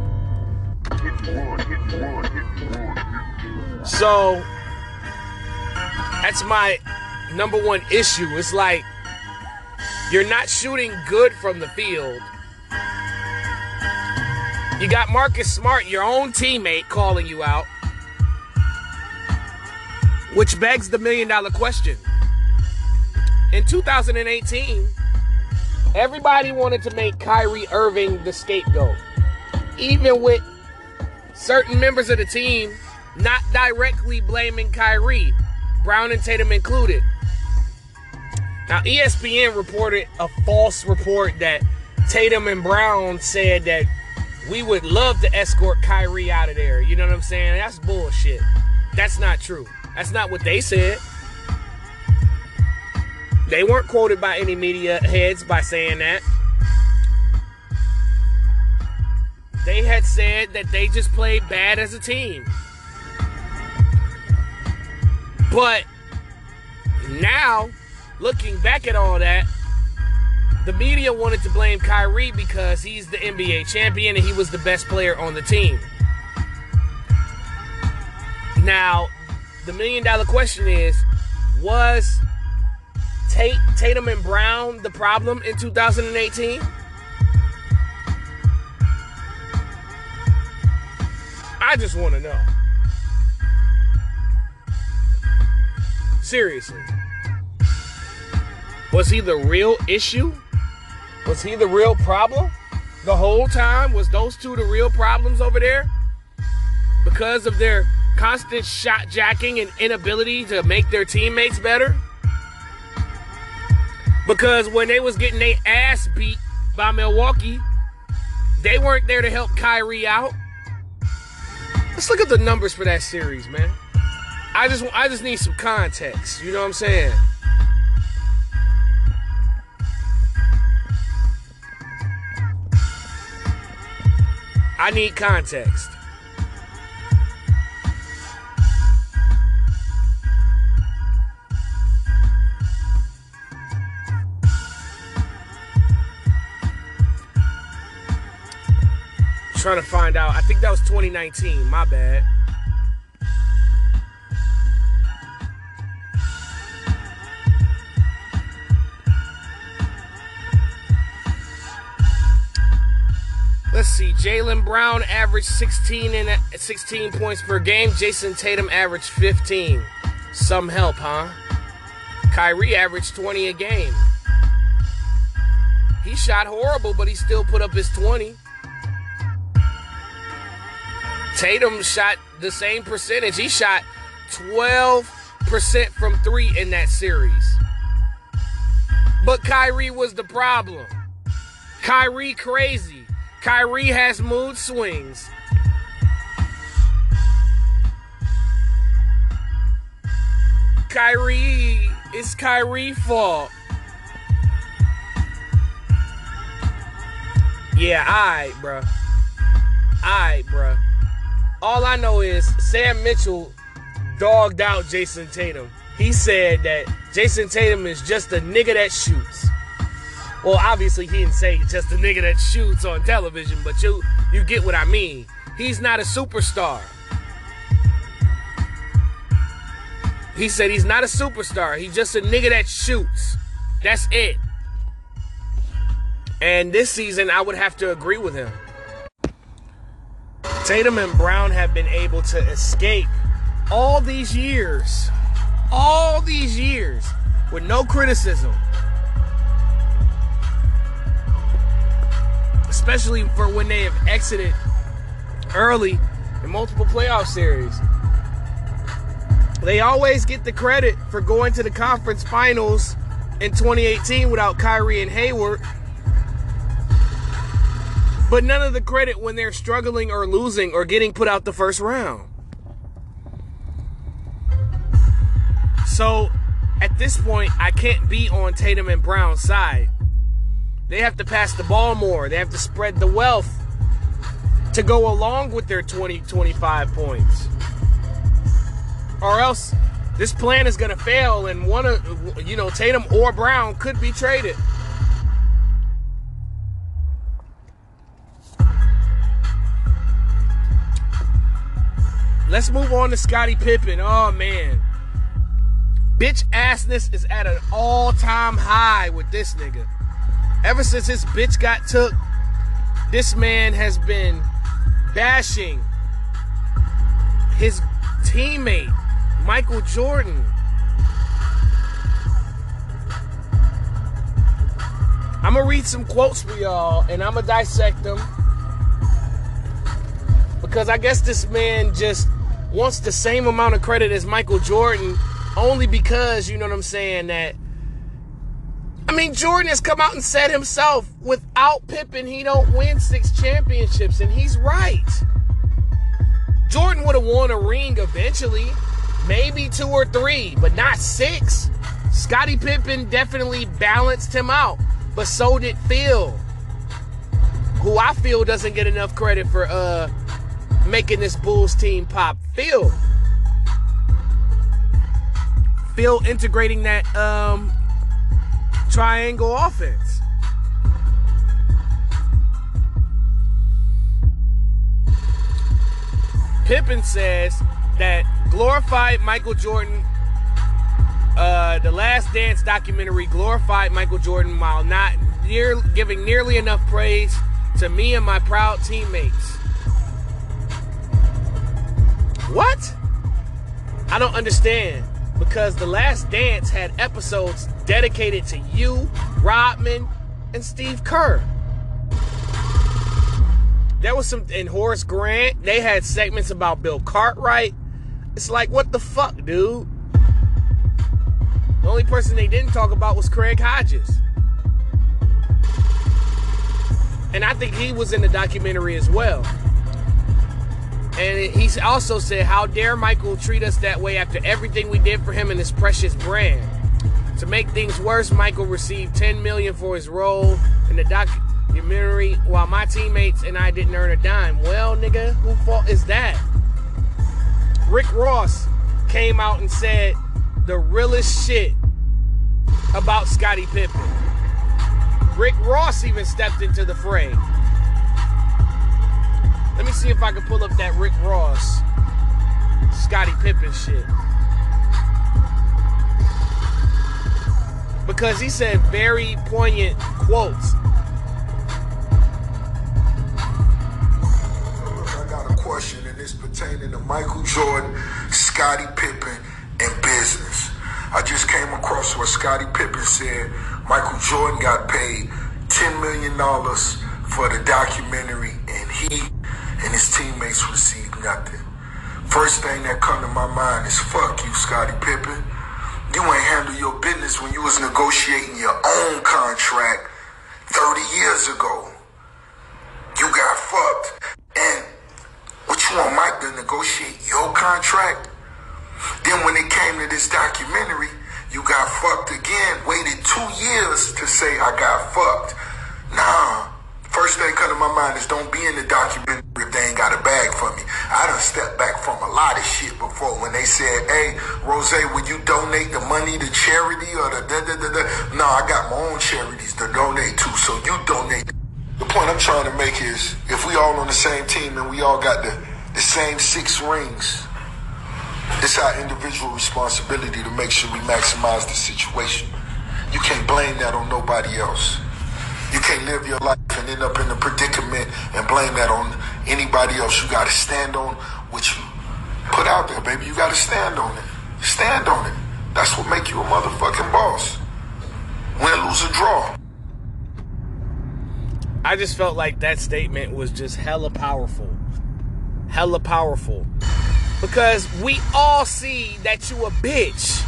So 3.85 4.43
that's 6.23 6.43
my 6.45 6.79
number 7.35 7.63
one 7.65 7.83
issue. 7.91 8.27
It's 8.37 8.53
like 8.53 8.83
you're 10.13 10.29
not 10.29 10.49
shooting 10.49 10.93
good 11.09 11.33
from 11.33 11.59
the 11.59 11.69
field. 11.69 12.21
You 14.79 14.89
got 14.89 15.11
Marcus 15.11 15.51
Smart, 15.51 15.87
your 15.87 16.03
own 16.03 16.33
teammate, 16.33 16.89
calling 16.89 17.27
you 17.27 17.43
out. 17.43 17.65
Which 20.35 20.61
begs 20.61 20.91
the 20.91 20.99
million 20.99 21.29
dollar 21.29 21.51
question. 21.51 21.97
In 23.53 23.65
2018, 23.65 24.87
everybody 25.95 26.53
wanted 26.53 26.83
to 26.83 26.95
make 26.95 27.19
Kyrie 27.19 27.67
Irving 27.73 28.23
the 28.25 28.33
scapegoat. 28.33 28.97
Even 29.79 30.21
with 30.21 30.43
certain 31.33 31.81
members 31.81 32.11
of 32.11 32.19
the 32.19 32.27
team 32.27 32.73
not 33.17 33.43
directly 33.53 34.21
blaming 34.21 34.71
Kyrie, 34.73 35.33
Brown 35.85 36.13
and 36.13 36.23
Tatum 36.23 36.53
included. 36.53 37.03
Now, 38.69 38.81
ESPN 38.83 39.57
reported 39.57 40.09
a 40.19 40.29
false 40.45 40.85
report 40.85 41.39
that 41.41 41.63
Tatum 42.09 42.49
and 42.49 42.63
Brown 42.63 43.19
said 43.19 43.65
that 43.65 43.85
we 44.51 44.63
would 44.63 44.85
love 44.85 45.21
to 45.21 45.35
escort 45.35 45.83
Kyrie 45.83 46.31
out 46.31 46.49
of 46.49 46.57
there. 46.57 46.81
You 46.83 46.97
know 46.97 47.07
what 47.07 47.15
I'm 47.15 47.23
saying? 47.23 47.57
That's 47.57 47.79
bullshit. 47.79 48.41
That's 48.95 49.19
not 49.19 49.41
true. 49.41 49.67
That's 49.95 50.13
not 50.13 50.31
what 50.31 50.43
they 50.43 50.61
said. 50.61 50.99
They 53.49 53.65
weren't 53.65 53.89
quoted 53.89 54.21
by 54.21 54.39
any 54.39 54.55
media 54.55 54.99
heads 54.99 55.45
by 55.45 55.61
saying 55.61 55.99
that. 55.99 56.23
They 59.65 59.83
had 59.83 60.05
said 60.05 60.55
that 60.55 60.73
they 60.73 60.89
just 60.89 61.13
played 61.13 61.49
bad 61.49 61.79
as 61.79 61.95
a 61.95 62.01
team. 62.01 62.45
But 65.53 65.85
now, 67.21 67.69
looking 68.23 68.57
back 68.61 68.87
at 68.87 68.95
all 68.95 69.19
that, 69.19 69.47
the 70.65 70.73
media 70.75 71.13
wanted 71.13 71.43
to 71.43 71.51
blame 71.51 71.81
Kyrie 71.81 72.31
because 72.31 72.81
he's 72.81 73.11
the 73.11 73.17
NBA 73.17 73.71
champion 73.71 74.15
and 74.15 74.25
he 74.25 74.33
was 74.33 74.49
the 74.49 74.59
best 74.59 74.87
player 74.87 75.19
on 75.19 75.35
the 75.35 75.43
team. 75.43 75.79
Now, 78.63 79.09
the 79.67 79.73
million 79.73 80.05
dollar 80.05 80.25
question 80.25 80.69
is 80.69 80.97
was 81.61 82.21
Tate, 83.29 83.59
Tatum 83.77 84.07
and 84.07 84.23
Brown 84.23 84.81
the 84.83 84.91
problem 84.91 85.43
in 85.43 85.57
2018? 85.57 86.61
I 91.61 91.77
just 91.77 91.97
want 91.97 92.15
to 92.15 92.21
know. 92.21 92.39
Seriously. 96.23 96.81
Was 98.93 99.09
he 99.09 99.21
the 99.21 99.37
real 99.37 99.77
issue? 99.89 100.33
Was 101.27 101.43
he 101.43 101.55
the 101.55 101.67
real 101.67 101.95
problem? 101.95 102.51
The 103.07 103.17
whole 103.17 103.49
time? 103.49 103.95
Was 103.95 104.11
those 104.11 104.37
two 104.37 104.55
the 104.55 104.65
real 104.65 104.91
problems 104.91 105.41
over 105.41 105.59
there? 105.59 105.91
Because 107.05 107.47
of 107.47 107.59
their 107.59 107.87
constant 108.19 108.65
shot 108.67 109.09
jacking 109.09 109.61
and 109.61 109.71
inability 109.81 110.45
to 110.45 110.63
make 110.63 110.89
their 110.91 111.07
teammates 111.07 111.59
better? 111.59 111.97
Because 114.27 114.69
when 114.69 114.89
they 114.89 115.01
was 115.01 115.17
getting 115.17 115.39
their 115.39 115.57
ass 115.67 116.09
beat 116.15 116.39
by 116.77 116.93
Milwaukee, 116.93 117.59
they 118.61 118.79
weren't 118.79 119.07
there 119.07 119.23
to 119.23 119.31
help 119.31 119.57
Kyrie 119.57 120.07
out. 120.07 120.33
Let's 121.93 122.11
look 122.11 122.21
at 122.21 122.29
the 122.29 122.39
numbers 122.39 122.75
for 122.75 122.85
that 122.85 123.03
series, 123.03 123.49
man. 123.49 123.71
I 124.55 124.69
just 124.69 124.85
I 124.93 125.09
just 125.09 125.23
need 125.23 125.37
some 125.37 125.55
context. 125.55 126.43
You 126.45 126.53
know 126.53 126.61
what 126.61 126.67
I'm 126.67 126.73
saying? 126.73 127.13
I 134.83 134.91
need 134.91 135.15
context. 135.15 135.91
trying 149.55 149.77
to 149.77 149.83
find 149.83 150.17
out. 150.17 150.35
I 150.35 150.41
think 150.41 150.61
that 150.63 150.73
was 150.73 150.81
2019. 150.81 151.65
My 151.67 151.85
bad. 151.85 152.25
Let's 163.83 163.95
see. 163.95 164.13
Jaylen 164.13 164.65
Brown 164.65 165.03
averaged 165.11 165.49
16 165.49 166.15
and 166.15 166.41
16 166.55 167.11
points 167.11 167.43
per 167.43 167.59
game. 167.59 167.91
Jayson 167.91 168.39
Tatum 168.39 168.69
averaged 168.71 169.07
15. 169.07 169.83
Some 170.33 170.69
help, 170.69 170.95
huh? 170.95 171.29
Kyrie 172.33 172.77
averaged 172.77 173.17
20 173.17 173.49
a 173.49 173.53
game. 173.53 173.93
He 176.05 176.15
shot 176.15 176.47
horrible, 176.47 176.95
but 176.95 177.09
he 177.09 177.17
still 177.17 177.43
put 177.43 177.61
up 177.61 177.73
his 177.73 177.89
20. 177.89 178.37
Tatum 181.37 181.83
shot 181.83 182.19
the 182.41 182.53
same 182.53 182.85
percentage. 182.85 183.37
He 183.37 183.49
shot 183.49 183.83
12% 184.31 185.89
from 185.89 186.15
three 186.23 186.57
in 186.57 186.71
that 186.71 186.89
series. 186.89 187.57
But 189.27 189.43
Kyrie 189.43 189.91
was 189.91 190.15
the 190.15 190.23
problem. 190.23 190.87
Kyrie 191.83 192.35
crazy. 192.35 193.02
Kyrie 193.43 193.87
has 193.87 194.23
mood 194.23 194.57
swings. 194.57 195.29
Kyrie, 200.89 201.91
it's 202.15 202.37
Kyrie 202.37 202.93
fault. 202.93 203.51
Yeah, 207.77 208.05
alright, 208.07 208.53
bruh. 208.63 208.87
Alright, 210.05 210.47
bruh. 210.47 210.79
All 211.61 211.85
I 211.85 211.97
know 211.97 212.21
is 212.21 212.47
Sam 212.71 213.03
Mitchell 213.03 213.53
dogged 214.21 214.61
out 214.61 214.85
Jayson 214.85 215.27
Tatum. 215.33 215.69
He 215.99 216.13
said 216.13 216.63
that 216.63 216.87
Jayson 217.13 217.49
Tatum 217.49 217.89
is 217.89 218.03
just 218.03 218.33
a 218.33 218.41
nigga 218.41 218.75
that 218.75 218.93
shoots. 218.93 219.49
Well, 220.45 220.59
obviously 220.59 221.07
he 221.07 221.19
didn't 221.19 221.35
say 221.35 221.59
just 221.69 221.93
a 221.93 221.97
nigga 221.97 222.23
that 222.23 222.37
shoots 222.37 222.85
on 222.85 223.05
television, 223.05 223.59
but 223.63 223.81
you 223.83 224.03
you 224.33 224.43
get 224.43 224.65
what 224.65 224.75
I 224.75 224.85
mean. 224.85 225.27
He's 225.57 225.81
not 225.81 226.01
a 226.01 226.03
superstar. 226.03 226.81
He 230.37 230.49
said 230.49 230.71
he's 230.71 230.85
not 230.85 231.05
a 231.05 231.07
superstar. 231.07 231.79
He's 231.79 231.95
just 231.95 232.17
a 232.17 232.21
nigga 232.21 232.49
that 232.49 232.67
shoots. 232.67 233.37
That's 233.83 234.09
it. 234.11 234.37
And 236.41 236.73
this 236.73 236.91
season, 236.91 237.31
I 237.31 237.41
would 237.41 237.55
have 237.55 237.77
to 237.77 237.93
agree 237.93 238.19
with 238.19 238.35
him. 238.35 238.51
Tatum 240.65 240.99
and 240.99 241.13
Brown 241.17 241.51
have 241.53 241.73
been 241.73 241.87
able 241.87 242.23
to 242.23 242.39
escape 242.51 243.07
all 243.71 244.01
these 244.01 244.37
years, 244.37 245.09
all 245.71 246.21
these 246.21 246.59
years, 246.59 247.07
with 247.53 247.63
no 247.65 247.85
criticism. 247.85 248.53
Especially 252.83 253.23
for 253.37 253.49
when 253.49 253.69
they 253.69 253.85
have 253.85 253.95
exited 254.09 254.53
early 255.55 256.01
in 256.43 256.51
multiple 256.51 256.85
playoff 256.85 257.27
series. 257.27 257.79
They 259.63 259.79
always 259.79 260.25
get 260.25 260.43
the 260.43 260.51
credit 260.51 260.97
for 261.09 261.21
going 261.21 261.53
to 261.53 261.63
the 261.63 261.71
conference 261.71 262.25
finals 262.25 262.97
in 263.41 263.53
2018 263.53 264.31
without 264.31 264.59
Kyrie 264.59 265.01
and 265.01 265.13
Hayward. 265.13 265.61
But 268.29 268.43
none 268.43 268.63
of 268.63 268.73
the 268.73 268.81
credit 268.81 269.21
when 269.21 269.37
they're 269.37 269.53
struggling 269.53 270.11
or 270.11 270.27
losing 270.27 270.73
or 270.73 270.85
getting 270.85 271.13
put 271.13 271.29
out 271.29 271.45
the 271.45 271.53
first 271.53 271.79
round. 271.79 272.29
So 275.87 276.31
at 276.81 276.99
this 276.99 277.17
point, 277.17 277.53
I 277.61 277.71
can't 277.71 278.09
be 278.09 278.29
on 278.29 278.55
Tatum 278.55 278.89
and 278.89 279.01
Brown's 279.01 279.41
side. 279.41 279.89
They 280.93 281.01
have 281.01 281.17
to 281.17 281.25
pass 281.25 281.55
the 281.55 281.65
ball 281.65 281.95
more. 281.95 282.29
They 282.29 282.37
have 282.37 282.51
to 282.51 282.59
spread 282.59 283.01
the 283.01 283.07
wealth 283.07 283.51
to 284.75 284.83
go 284.83 285.11
along 285.11 285.53
with 285.53 285.67
their 285.67 285.81
20, 285.81 286.21
25 286.21 286.93
points. 286.93 287.49
Or 289.23 289.41
else 289.41 289.75
this 290.19 290.35
plan 290.35 290.67
is 290.67 290.77
going 290.77 290.91
to 290.91 291.03
fail 291.03 291.47
and 291.47 291.67
one 291.67 291.87
of, 291.87 292.47
you 292.47 292.59
know, 292.59 292.69
Tatum 292.69 293.07
or 293.11 293.33
Brown 293.33 293.75
could 293.77 293.99
be 294.03 294.13
traded. 294.13 294.55
Let's 302.51 302.71
move 302.71 302.93
on 302.93 303.09
to 303.09 303.17
Scottie 303.17 303.57
Pippen. 303.57 303.99
Oh, 303.99 304.31
man. 304.31 304.79
Bitch 306.19 306.45
assness 306.51 307.15
is 307.15 307.27
at 307.31 307.47
an 307.47 307.57
all 307.73 308.13
time 308.13 308.59
high 308.59 309.09
with 309.09 309.31
this 309.31 309.55
nigga. 309.55 309.87
Ever 310.65 310.85
since 310.85 311.07
his 311.07 311.25
bitch 311.27 311.59
got 311.59 311.87
took, 311.89 312.13
this 313.11 313.35
man 313.35 313.73
has 313.73 313.99
been 313.99 314.43
bashing 315.15 315.83
his 317.57 317.81
teammate, 318.25 318.95
Michael 319.45 319.81
Jordan. 319.83 320.45
I'm 325.43 325.55
gonna 325.55 325.67
read 325.67 325.85
some 325.85 326.05
quotes 326.05 326.43
for 326.43 326.57
y'all 326.57 327.05
and 327.11 327.23
I'm 327.23 327.35
gonna 327.35 327.47
dissect 327.47 328.03
them 328.05 328.19
because 330.61 330.89
I 330.89 330.97
guess 330.97 331.21
this 331.21 331.49
man 331.51 331.93
just 331.93 332.29
wants 332.73 333.01
the 333.01 333.13
same 333.13 333.47
amount 333.47 333.75
of 333.75 333.83
credit 333.83 334.13
as 334.13 334.25
Michael 334.25 334.61
Jordan 334.61 335.17
only 335.57 335.87
because, 335.87 336.49
you 336.49 336.57
know 336.57 336.65
what 336.65 336.73
I'm 336.73 336.83
saying, 336.83 337.27
that 337.27 337.57
I 339.13 339.15
mean, 339.15 339.35
Jordan 339.35 339.69
has 339.69 339.83
come 339.83 340.01
out 340.01 340.15
and 340.15 340.25
said 340.25 340.51
himself, 340.51 341.07
without 341.21 341.87
Pippen, 341.87 342.27
he 342.27 342.43
don't 342.43 342.73
win 342.73 342.99
six 342.99 343.31
championships, 343.31 344.21
and 344.21 344.33
he's 344.33 344.57
right. 344.57 345.05
Jordan 346.71 347.05
would 347.05 347.15
have 347.15 347.25
won 347.25 347.51
a 347.51 347.59
ring 347.59 347.99
eventually, 347.99 348.65
maybe 349.29 349.69
two 349.69 349.87
or 349.87 350.07
three, 350.07 350.57
but 350.63 350.75
not 350.77 350.97
six. 350.97 351.69
Scottie 352.11 352.57
Pippen 352.57 353.11
definitely 353.11 353.67
balanced 353.79 354.35
him 354.35 354.49
out, 354.49 354.79
but 355.15 355.27
so 355.27 355.59
did 355.59 355.77
Phil, 355.81 356.31
who 357.83 357.99
I 357.99 358.15
feel 358.15 358.45
doesn't 358.45 358.75
get 358.75 358.87
enough 358.87 359.15
credit 359.15 359.47
for 359.47 359.67
uh 359.67 360.09
making 360.87 361.21
this 361.21 361.37
Bulls 361.37 361.75
team 361.75 362.07
pop. 362.07 362.39
Phil, 362.55 362.91
Phil 365.97 366.23
integrating 366.25 366.85
that 366.85 367.15
um 367.15 367.71
triangle 368.93 369.57
offense. 369.57 370.21
Pippen 376.67 377.03
says 377.03 377.59
that 377.99 378.25
glorified 378.51 379.23
Michael 379.23 379.55
Jordan, 379.55 380.05
uh, 381.39 381.79
the 381.79 381.91
Last 381.91 382.33
Dance 382.35 382.63
documentary 382.63 383.25
glorified 383.27 383.93
Michael 383.93 384.19
Jordan 384.19 384.61
while 384.61 384.85
not 384.85 385.15
near, 385.47 385.81
giving 385.95 386.23
nearly 386.25 386.59
enough 386.59 386.87
praise 386.89 387.35
to 387.79 387.89
me 387.89 388.15
and 388.15 388.25
my 388.27 388.39
proud 388.41 388.83
teammates. 388.85 389.57
What? 392.53 392.95
I 394.11 394.19
don't 394.19 394.35
understand 394.35 395.07
because 395.39 395.77
The 395.77 395.87
Last 395.87 396.31
Dance 396.31 396.69
had 396.69 396.93
episodes 397.01 397.69
dedicated 397.87 398.47
to 398.47 398.59
you, 398.75 399.11
Rodman, 399.41 400.09
and 400.55 400.65
Steve 400.65 401.05
Kerr. 401.05 401.43
There 404.01 404.17
was 404.17 404.27
some 404.27 404.45
in 404.51 404.67
Horace 404.67 405.05
Grant, 405.05 405.63
they 405.63 405.81
had 405.81 406.05
segments 406.05 406.51
about 406.51 406.83
Bill 406.83 407.01
Cartwright. 407.01 407.75
It's 408.35 408.51
like, 408.51 408.71
what 408.71 408.91
the 408.93 408.99
fuck, 408.99 409.37
dude? 409.45 409.87
The 411.83 411.89
only 411.89 412.05
person 412.05 412.37
they 412.37 412.49
didn't 412.49 412.73
talk 412.73 412.91
about 412.91 413.17
was 413.17 413.29
Craig 413.29 413.61
Hodges. 413.61 414.19
And 417.35 417.45
I 417.45 417.55
think 417.55 417.75
he 417.75 417.93
was 417.93 418.13
in 418.13 418.21
the 418.21 418.29
documentary 418.29 418.97
as 418.97 419.09
well. 419.09 419.45
And 421.19 421.53
he 421.55 421.81
also 421.81 422.19
said, 422.19 422.47
How 422.47 422.67
dare 422.67 422.97
Michael 422.97 423.37
treat 423.37 423.63
us 423.63 423.77
that 423.79 424.01
way 424.01 424.17
after 424.17 424.39
everything 424.45 424.91
we 424.91 424.99
did 424.99 425.23
for 425.23 425.33
him 425.33 425.51
and 425.51 425.59
his 425.59 425.71
precious 425.73 426.15
brand? 426.15 426.82
To 427.39 427.47
make 427.47 427.69
things 427.71 427.99
worse, 428.01 428.31
Michael 428.31 428.67
received 428.67 429.17
10 429.17 429.43
million 429.43 429.75
for 429.75 429.95
his 429.95 430.09
role 430.09 430.57
in 430.91 430.97
the 430.97 431.05
documentary 431.05 432.35
while 432.47 432.67
my 432.67 432.85
teammates 432.85 433.43
and 433.43 433.59
I 433.59 433.71
didn't 433.71 433.95
earn 433.95 434.11
a 434.11 434.17
dime. 434.17 434.61
Well, 434.63 434.97
nigga, 434.97 435.35
who 435.37 435.55
fault 435.65 435.89
is 435.89 436.05
that? 436.07 436.41
Rick 437.89 438.13
Ross 438.13 438.67
came 439.09 439.41
out 439.41 439.61
and 439.61 439.71
said 439.71 440.15
the 440.67 440.79
realest 440.79 441.47
shit 441.47 441.73
about 442.95 443.27
Scottie 443.27 443.67
Pippen. 443.67 444.01
Rick 445.37 445.59
Ross 445.61 446.05
even 446.05 446.25
stepped 446.25 446.63
into 446.63 446.85
the 446.85 446.95
fray. 446.95 447.29
Let 449.77 449.87
me 449.87 449.93
see 449.93 450.11
if 450.11 450.23
I 450.23 450.31
can 450.33 450.43
pull 450.43 450.63
up 450.63 450.71
that 450.77 450.95
Rick 450.95 451.13
Ross, 451.23 451.81
Scottie 453.05 453.33
Pippen 453.43 453.73
shit. 453.73 454.05
Because 458.07 458.41
he 458.41 458.49
said 458.49 458.81
very 458.91 459.37
poignant 459.47 459.99
quotes. 459.99 460.75
I 465.15 465.27
got 465.31 465.51
a 465.51 465.55
question, 465.55 466.07
and 466.07 466.19
it's 466.19 466.33
pertaining 466.35 466.91
to 466.91 466.99
Michael 467.01 467.43
Jordan, 467.43 467.95
Scottie 468.31 468.87
Pippen, 468.97 469.37
and 469.81 470.03
business. 470.03 470.71
I 471.15 471.23
just 471.25 471.49
came 471.49 471.69
across 471.75 472.17
what 472.17 472.29
Scottie 472.29 472.67
Pippen 472.75 473.03
said. 473.03 473.51
Michael 473.89 474.19
Jordan 474.19 474.61
got 474.61 474.89
paid 474.89 475.29
$10 475.69 476.01
million 476.01 476.33
for 477.29 477.49
the 477.49 477.63
documentary, 477.65 478.53
and 478.69 478.91
he 478.91 479.21
and 479.85 479.93
his 479.93 480.11
teammates 480.17 480.69
received 480.71 481.23
nothing. 481.23 481.61
First 482.27 482.63
thing 482.63 482.83
that 482.85 483.01
come 483.01 483.21
to 483.21 483.29
my 483.29 483.47
mind 483.47 483.87
is 483.87 483.99
fuck 483.99 484.43
you, 484.45 484.53
Scottie 484.55 484.97
Pippen. 485.05 485.45
You 486.15 486.23
ain't 486.23 486.45
handle 486.45 486.75
your 486.75 487.01
business 487.01 487.41
when 487.41 487.53
you 487.55 487.63
was 487.63 487.81
negotiating 487.81 488.59
your 488.59 488.75
own 488.75 489.23
contract 489.25 490.11
30 490.69 491.01
years 491.17 491.49
ago. 491.49 491.89
You 493.19 493.33
got 493.33 493.57
fucked. 493.57 494.37
And 494.57 494.85
what 495.67 495.81
you 495.89 495.97
want 495.97 496.15
Mike 496.15 496.41
to 496.41 496.53
negotiate 496.61 497.17
your 497.29 497.53
contract? 497.55 498.29
Then 499.25 499.45
when 499.45 499.57
it 499.57 499.71
came 499.71 499.99
to 500.01 500.07
this 500.09 500.29
documentary, 500.29 501.09
you 501.51 501.63
got 501.65 501.89
fucked 501.89 502.31
again. 502.31 502.85
Waited 502.87 503.25
two 503.25 503.49
years 503.65 504.13
to 504.15 504.27
say 504.27 504.59
I 504.61 504.77
got 504.77 505.13
fucked. 505.15 505.55
Nah. 506.15 506.72
First 507.13 507.37
thing 507.37 507.53
come 507.55 507.69
to 507.69 507.77
my 507.77 507.93
mind 507.93 508.17
is 508.17 508.27
don't 508.27 508.51
be 508.51 508.65
in 508.65 508.75
the 508.75 508.89
documentary 508.89 509.45
if 509.61 509.69
they 509.69 509.85
ain't 509.93 510.01
got 510.01 510.17
a 510.17 510.23
bag 510.25 510.49
for 510.57 510.73
me. 510.73 510.83
I 511.13 511.29
done 511.29 511.45
stepped 511.45 511.77
back 511.77 512.01
from 512.01 512.17
a 512.25 512.33
lot 512.33 512.57
of 512.57 512.65
shit 512.65 512.97
before 512.97 513.37
when 513.37 513.53
they 513.53 513.69
said, 513.69 514.09
hey, 514.09 514.41
Rose, 514.65 514.89
would 515.13 515.29
you 515.29 515.37
donate 515.45 515.93
the 515.93 516.01
money 516.09 516.41
to 516.41 516.49
charity 516.57 517.13
or 517.13 517.29
the 517.29 517.45
da 517.45 517.61
da 517.69 517.77
da 517.77 517.89
da? 517.93 518.03
No, 518.33 518.49
I 518.49 518.65
got 518.65 518.89
my 518.89 518.97
own 518.97 519.21
charities 519.21 519.77
to 519.77 519.93
donate 519.93 520.41
to, 520.41 520.49
so 520.57 520.73
you 520.89 520.97
donate. 521.05 521.53
The 522.01 522.09
point 522.09 522.33
I'm 522.33 522.41
trying 522.41 522.65
to 522.65 522.77
make 522.81 522.97
is 523.05 523.37
if 523.53 523.61
we 523.69 523.77
all 523.77 523.93
on 524.01 524.07
the 524.07 524.17
same 524.17 524.47
team 524.47 524.79
and 524.81 524.89
we 524.89 525.03
all 525.03 525.21
got 525.21 525.45
the, 525.45 525.53
the 525.93 526.01
same 526.01 526.39
six 526.39 526.81
rings, 526.81 527.45
it's 528.65 528.81
our 528.81 528.97
individual 529.05 529.53
responsibility 529.53 530.43
to 530.43 530.51
make 530.57 530.71
sure 530.71 530.91
we 530.91 531.05
maximize 531.05 531.69
the 531.69 531.77
situation. 531.77 532.49
You 533.13 533.21
can't 533.21 533.47
blame 533.47 533.77
that 533.85 533.93
on 533.93 534.09
nobody 534.09 534.57
else. 534.57 534.97
You 535.77 535.81
can't 535.81 536.05
live 536.07 536.27
your 536.27 536.39
life 536.41 536.62
and 536.83 536.91
end 536.91 537.03
up 537.03 537.19
in 537.21 537.31
a 537.31 537.37
predicament 537.37 538.09
and 538.35 538.47
blame 538.49 538.75
that 538.75 538.91
on 538.91 539.15
anybody 539.47 539.95
else. 539.97 540.23
You 540.23 540.29
got 540.29 540.47
to 540.47 540.53
stand 540.53 540.97
on 540.97 541.15
what 541.51 541.71
you 541.71 541.83
put 542.51 542.67
out 542.67 542.89
there, 542.89 543.01
baby. 543.01 543.25
You 543.27 543.35
got 543.35 543.51
to 543.51 543.55
stand 543.55 543.99
on 543.99 544.17
it. 544.19 544.25
Stand 544.61 545.07
on 545.07 545.27
it. 545.27 545.35
That's 545.75 545.97
what 545.97 546.09
make 546.09 546.31
you 546.31 546.41
a 546.41 546.45
motherfucking 546.45 547.13
boss. 547.13 547.59
Win, 548.61 548.87
lose, 548.87 549.05
or 549.05 549.13
draw. 549.13 549.57
I 551.85 551.97
just 551.97 552.17
felt 552.17 552.37
like 552.37 552.61
that 552.61 552.79
statement 552.79 553.33
was 553.33 553.51
just 553.51 553.77
hella 553.77 554.11
powerful. 554.11 554.69
Hella 555.69 556.01
powerful. 556.01 556.67
Because 557.41 557.89
we 558.03 558.19
all 558.35 558.65
see 558.65 559.17
that 559.23 559.51
you 559.51 559.65
a 559.65 559.71
bitch. 559.71 560.45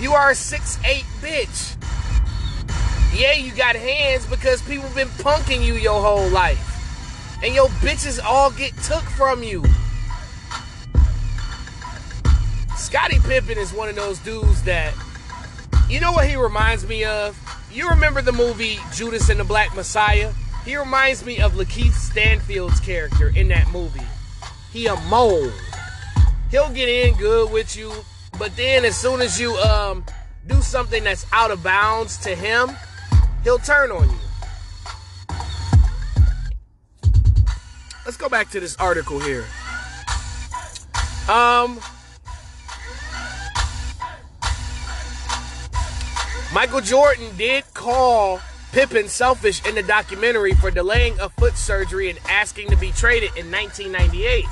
You 0.00 0.12
are 0.12 0.30
a 0.30 0.34
6'8 0.34 1.02
bitch. 1.20 1.76
Yeah, 3.14 3.32
you 3.34 3.52
got 3.52 3.76
hands 3.76 4.26
because 4.26 4.62
people 4.62 4.88
been 4.94 5.08
punking 5.08 5.64
you 5.64 5.74
your 5.74 6.00
whole 6.00 6.28
life. 6.28 6.68
And 7.44 7.54
your 7.54 7.68
bitches 7.80 8.22
all 8.24 8.50
get 8.50 8.74
took 8.78 9.02
from 9.02 9.42
you. 9.42 9.64
Scottie 12.76 13.18
Pippen 13.20 13.58
is 13.58 13.72
one 13.72 13.88
of 13.88 13.96
those 13.96 14.18
dudes 14.20 14.62
that, 14.62 14.94
you 15.88 16.00
know 16.00 16.12
what 16.12 16.28
he 16.28 16.36
reminds 16.36 16.86
me 16.86 17.04
of? 17.04 17.38
You 17.72 17.88
remember 17.88 18.22
the 18.22 18.32
movie 18.32 18.78
Judas 18.92 19.28
and 19.28 19.40
the 19.40 19.44
Black 19.44 19.74
Messiah? 19.74 20.32
He 20.64 20.76
reminds 20.76 21.24
me 21.24 21.40
of 21.40 21.52
Lakeith 21.54 21.92
Stanfield's 21.92 22.80
character 22.80 23.32
in 23.34 23.48
that 23.48 23.68
movie. 23.70 24.06
He 24.72 24.86
a 24.86 24.96
mole. 25.02 25.50
He'll 26.50 26.70
get 26.70 26.88
in 26.88 27.14
good 27.16 27.50
with 27.50 27.76
you, 27.76 27.92
but 28.38 28.54
then 28.56 28.84
as 28.84 28.96
soon 28.96 29.20
as 29.20 29.40
you 29.40 29.54
um 29.56 30.04
do 30.46 30.60
something 30.60 31.04
that's 31.04 31.26
out 31.32 31.50
of 31.50 31.62
bounds 31.62 32.18
to 32.18 32.34
him, 32.34 32.70
he'll 33.44 33.58
turn 33.58 33.90
on 33.90 34.08
you. 34.08 34.16
Let's 38.04 38.16
go 38.16 38.28
back 38.28 38.50
to 38.50 38.60
this 38.60 38.76
article 38.76 39.20
here. 39.20 39.44
Um 41.28 41.78
Michael 46.52 46.80
Jordan 46.82 47.30
did 47.38 47.64
call 47.72 48.40
Pippen 48.72 49.08
selfish 49.08 49.64
in 49.66 49.74
the 49.74 49.82
documentary 49.82 50.52
for 50.54 50.70
delaying 50.70 51.18
a 51.20 51.28
foot 51.28 51.56
surgery 51.56 52.10
and 52.10 52.18
asking 52.28 52.68
to 52.68 52.76
be 52.76 52.90
traded 52.90 53.30
in 53.36 53.50
1998. 53.50 54.46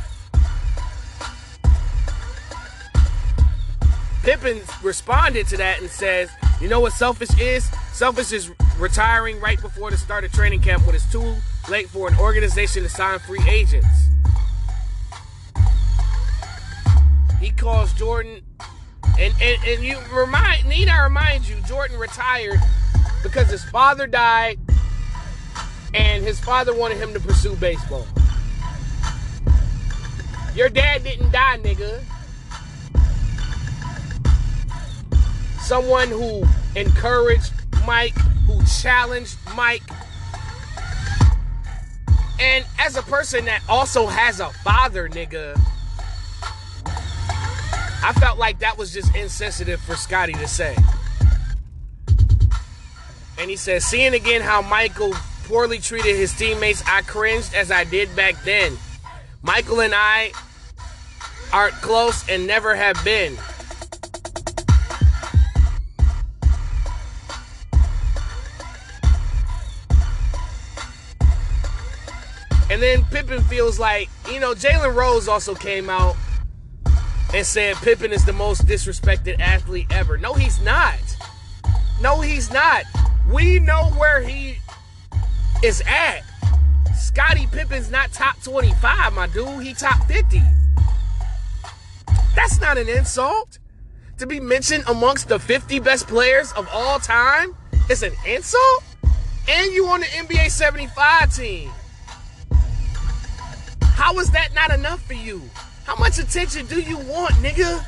Pippen 4.22 4.60
responded 4.82 5.46
to 5.48 5.56
that 5.56 5.80
and 5.80 5.90
says, 5.90 6.30
You 6.60 6.68
know 6.68 6.80
what 6.80 6.92
selfish 6.92 7.30
is? 7.40 7.70
Selfish 7.92 8.32
is 8.32 8.50
retiring 8.78 9.40
right 9.40 9.58
before 9.60 9.90
the 9.90 9.96
start 9.96 10.24
of 10.24 10.32
training 10.32 10.60
camp 10.60 10.84
when 10.84 10.94
it's 10.94 11.10
too 11.10 11.36
late 11.70 11.88
for 11.88 12.06
an 12.06 12.18
organization 12.18 12.82
to 12.82 12.88
sign 12.90 13.18
free 13.20 13.42
agents. 13.48 13.88
He 17.40 17.50
calls 17.50 17.94
Jordan, 17.94 18.42
and, 19.18 19.34
and, 19.40 19.64
and 19.66 19.82
you 19.82 19.98
remind, 20.12 20.68
need 20.68 20.88
I 20.88 21.02
remind 21.04 21.48
you, 21.48 21.56
Jordan 21.66 21.98
retired 21.98 22.60
because 23.22 23.48
his 23.48 23.64
father 23.64 24.06
died 24.06 24.58
and 25.94 26.22
his 26.22 26.38
father 26.38 26.76
wanted 26.76 26.98
him 26.98 27.14
to 27.14 27.20
pursue 27.20 27.56
baseball. 27.56 28.06
Your 30.54 30.68
dad 30.68 31.04
didn't 31.04 31.32
die, 31.32 31.58
nigga. 31.62 32.02
Someone 35.70 36.08
who 36.08 36.42
encouraged 36.74 37.52
Mike, 37.86 38.18
who 38.48 38.60
challenged 38.82 39.38
Mike. 39.54 39.84
And 42.40 42.64
as 42.80 42.96
a 42.96 43.02
person 43.02 43.44
that 43.44 43.62
also 43.68 44.08
has 44.08 44.40
a 44.40 44.50
father, 44.64 45.08
nigga, 45.08 45.56
I 48.02 48.12
felt 48.18 48.36
like 48.36 48.58
that 48.58 48.78
was 48.78 48.92
just 48.92 49.14
insensitive 49.14 49.80
for 49.80 49.94
Scottie 49.94 50.32
to 50.32 50.48
say. 50.48 50.74
And 53.38 53.48
he 53.48 53.54
says, 53.54 53.84
seeing 53.84 54.14
again 54.14 54.40
how 54.40 54.62
Michael 54.62 55.14
poorly 55.44 55.78
treated 55.78 56.16
his 56.16 56.36
teammates, 56.36 56.82
I 56.84 57.02
cringed 57.02 57.54
as 57.54 57.70
I 57.70 57.84
did 57.84 58.16
back 58.16 58.42
then. 58.42 58.76
Michael 59.42 59.82
and 59.82 59.94
I 59.94 60.32
aren't 61.52 61.74
close 61.74 62.28
and 62.28 62.44
never 62.48 62.74
have 62.74 62.96
been. 63.04 63.38
And 72.80 73.02
then 73.02 73.04
Pippen 73.10 73.42
feels 73.42 73.78
like, 73.78 74.08
you 74.32 74.40
know, 74.40 74.54
Jalen 74.54 74.94
Rose 74.94 75.28
also 75.28 75.54
came 75.54 75.90
out 75.90 76.16
and 77.34 77.44
said 77.44 77.76
Pippen 77.76 78.10
is 78.10 78.24
the 78.24 78.32
most 78.32 78.64
disrespected 78.64 79.38
athlete 79.38 79.86
ever. 79.90 80.16
No, 80.16 80.32
he's 80.32 80.58
not. 80.62 80.98
No, 82.00 82.22
he's 82.22 82.50
not. 82.50 82.84
We 83.30 83.58
know 83.58 83.90
where 83.98 84.22
he 84.22 84.60
is 85.62 85.82
at. 85.86 86.22
Scottie 86.96 87.48
Pippen's 87.48 87.90
not 87.90 88.12
top 88.12 88.42
25, 88.42 89.12
my 89.12 89.26
dude. 89.26 89.62
He 89.62 89.74
top 89.74 90.02
50. 90.06 90.40
That's 92.34 92.62
not 92.62 92.78
an 92.78 92.88
insult. 92.88 93.58
To 94.16 94.26
be 94.26 94.40
mentioned 94.40 94.84
amongst 94.88 95.28
the 95.28 95.38
50 95.38 95.80
best 95.80 96.06
players 96.06 96.50
of 96.52 96.66
all 96.72 96.98
time 96.98 97.54
is 97.90 98.02
an 98.02 98.14
insult? 98.26 98.84
And 99.50 99.70
you 99.70 99.86
on 99.88 100.00
the 100.00 100.06
NBA 100.06 100.50
75 100.50 101.36
team. 101.36 101.70
How 104.00 104.18
is 104.18 104.30
that 104.30 104.54
not 104.54 104.72
enough 104.72 105.06
for 105.06 105.12
you? 105.12 105.42
How 105.84 105.94
much 105.94 106.18
attention 106.18 106.64
do 106.64 106.80
you 106.80 106.96
want, 106.96 107.34
nigga? 107.34 107.84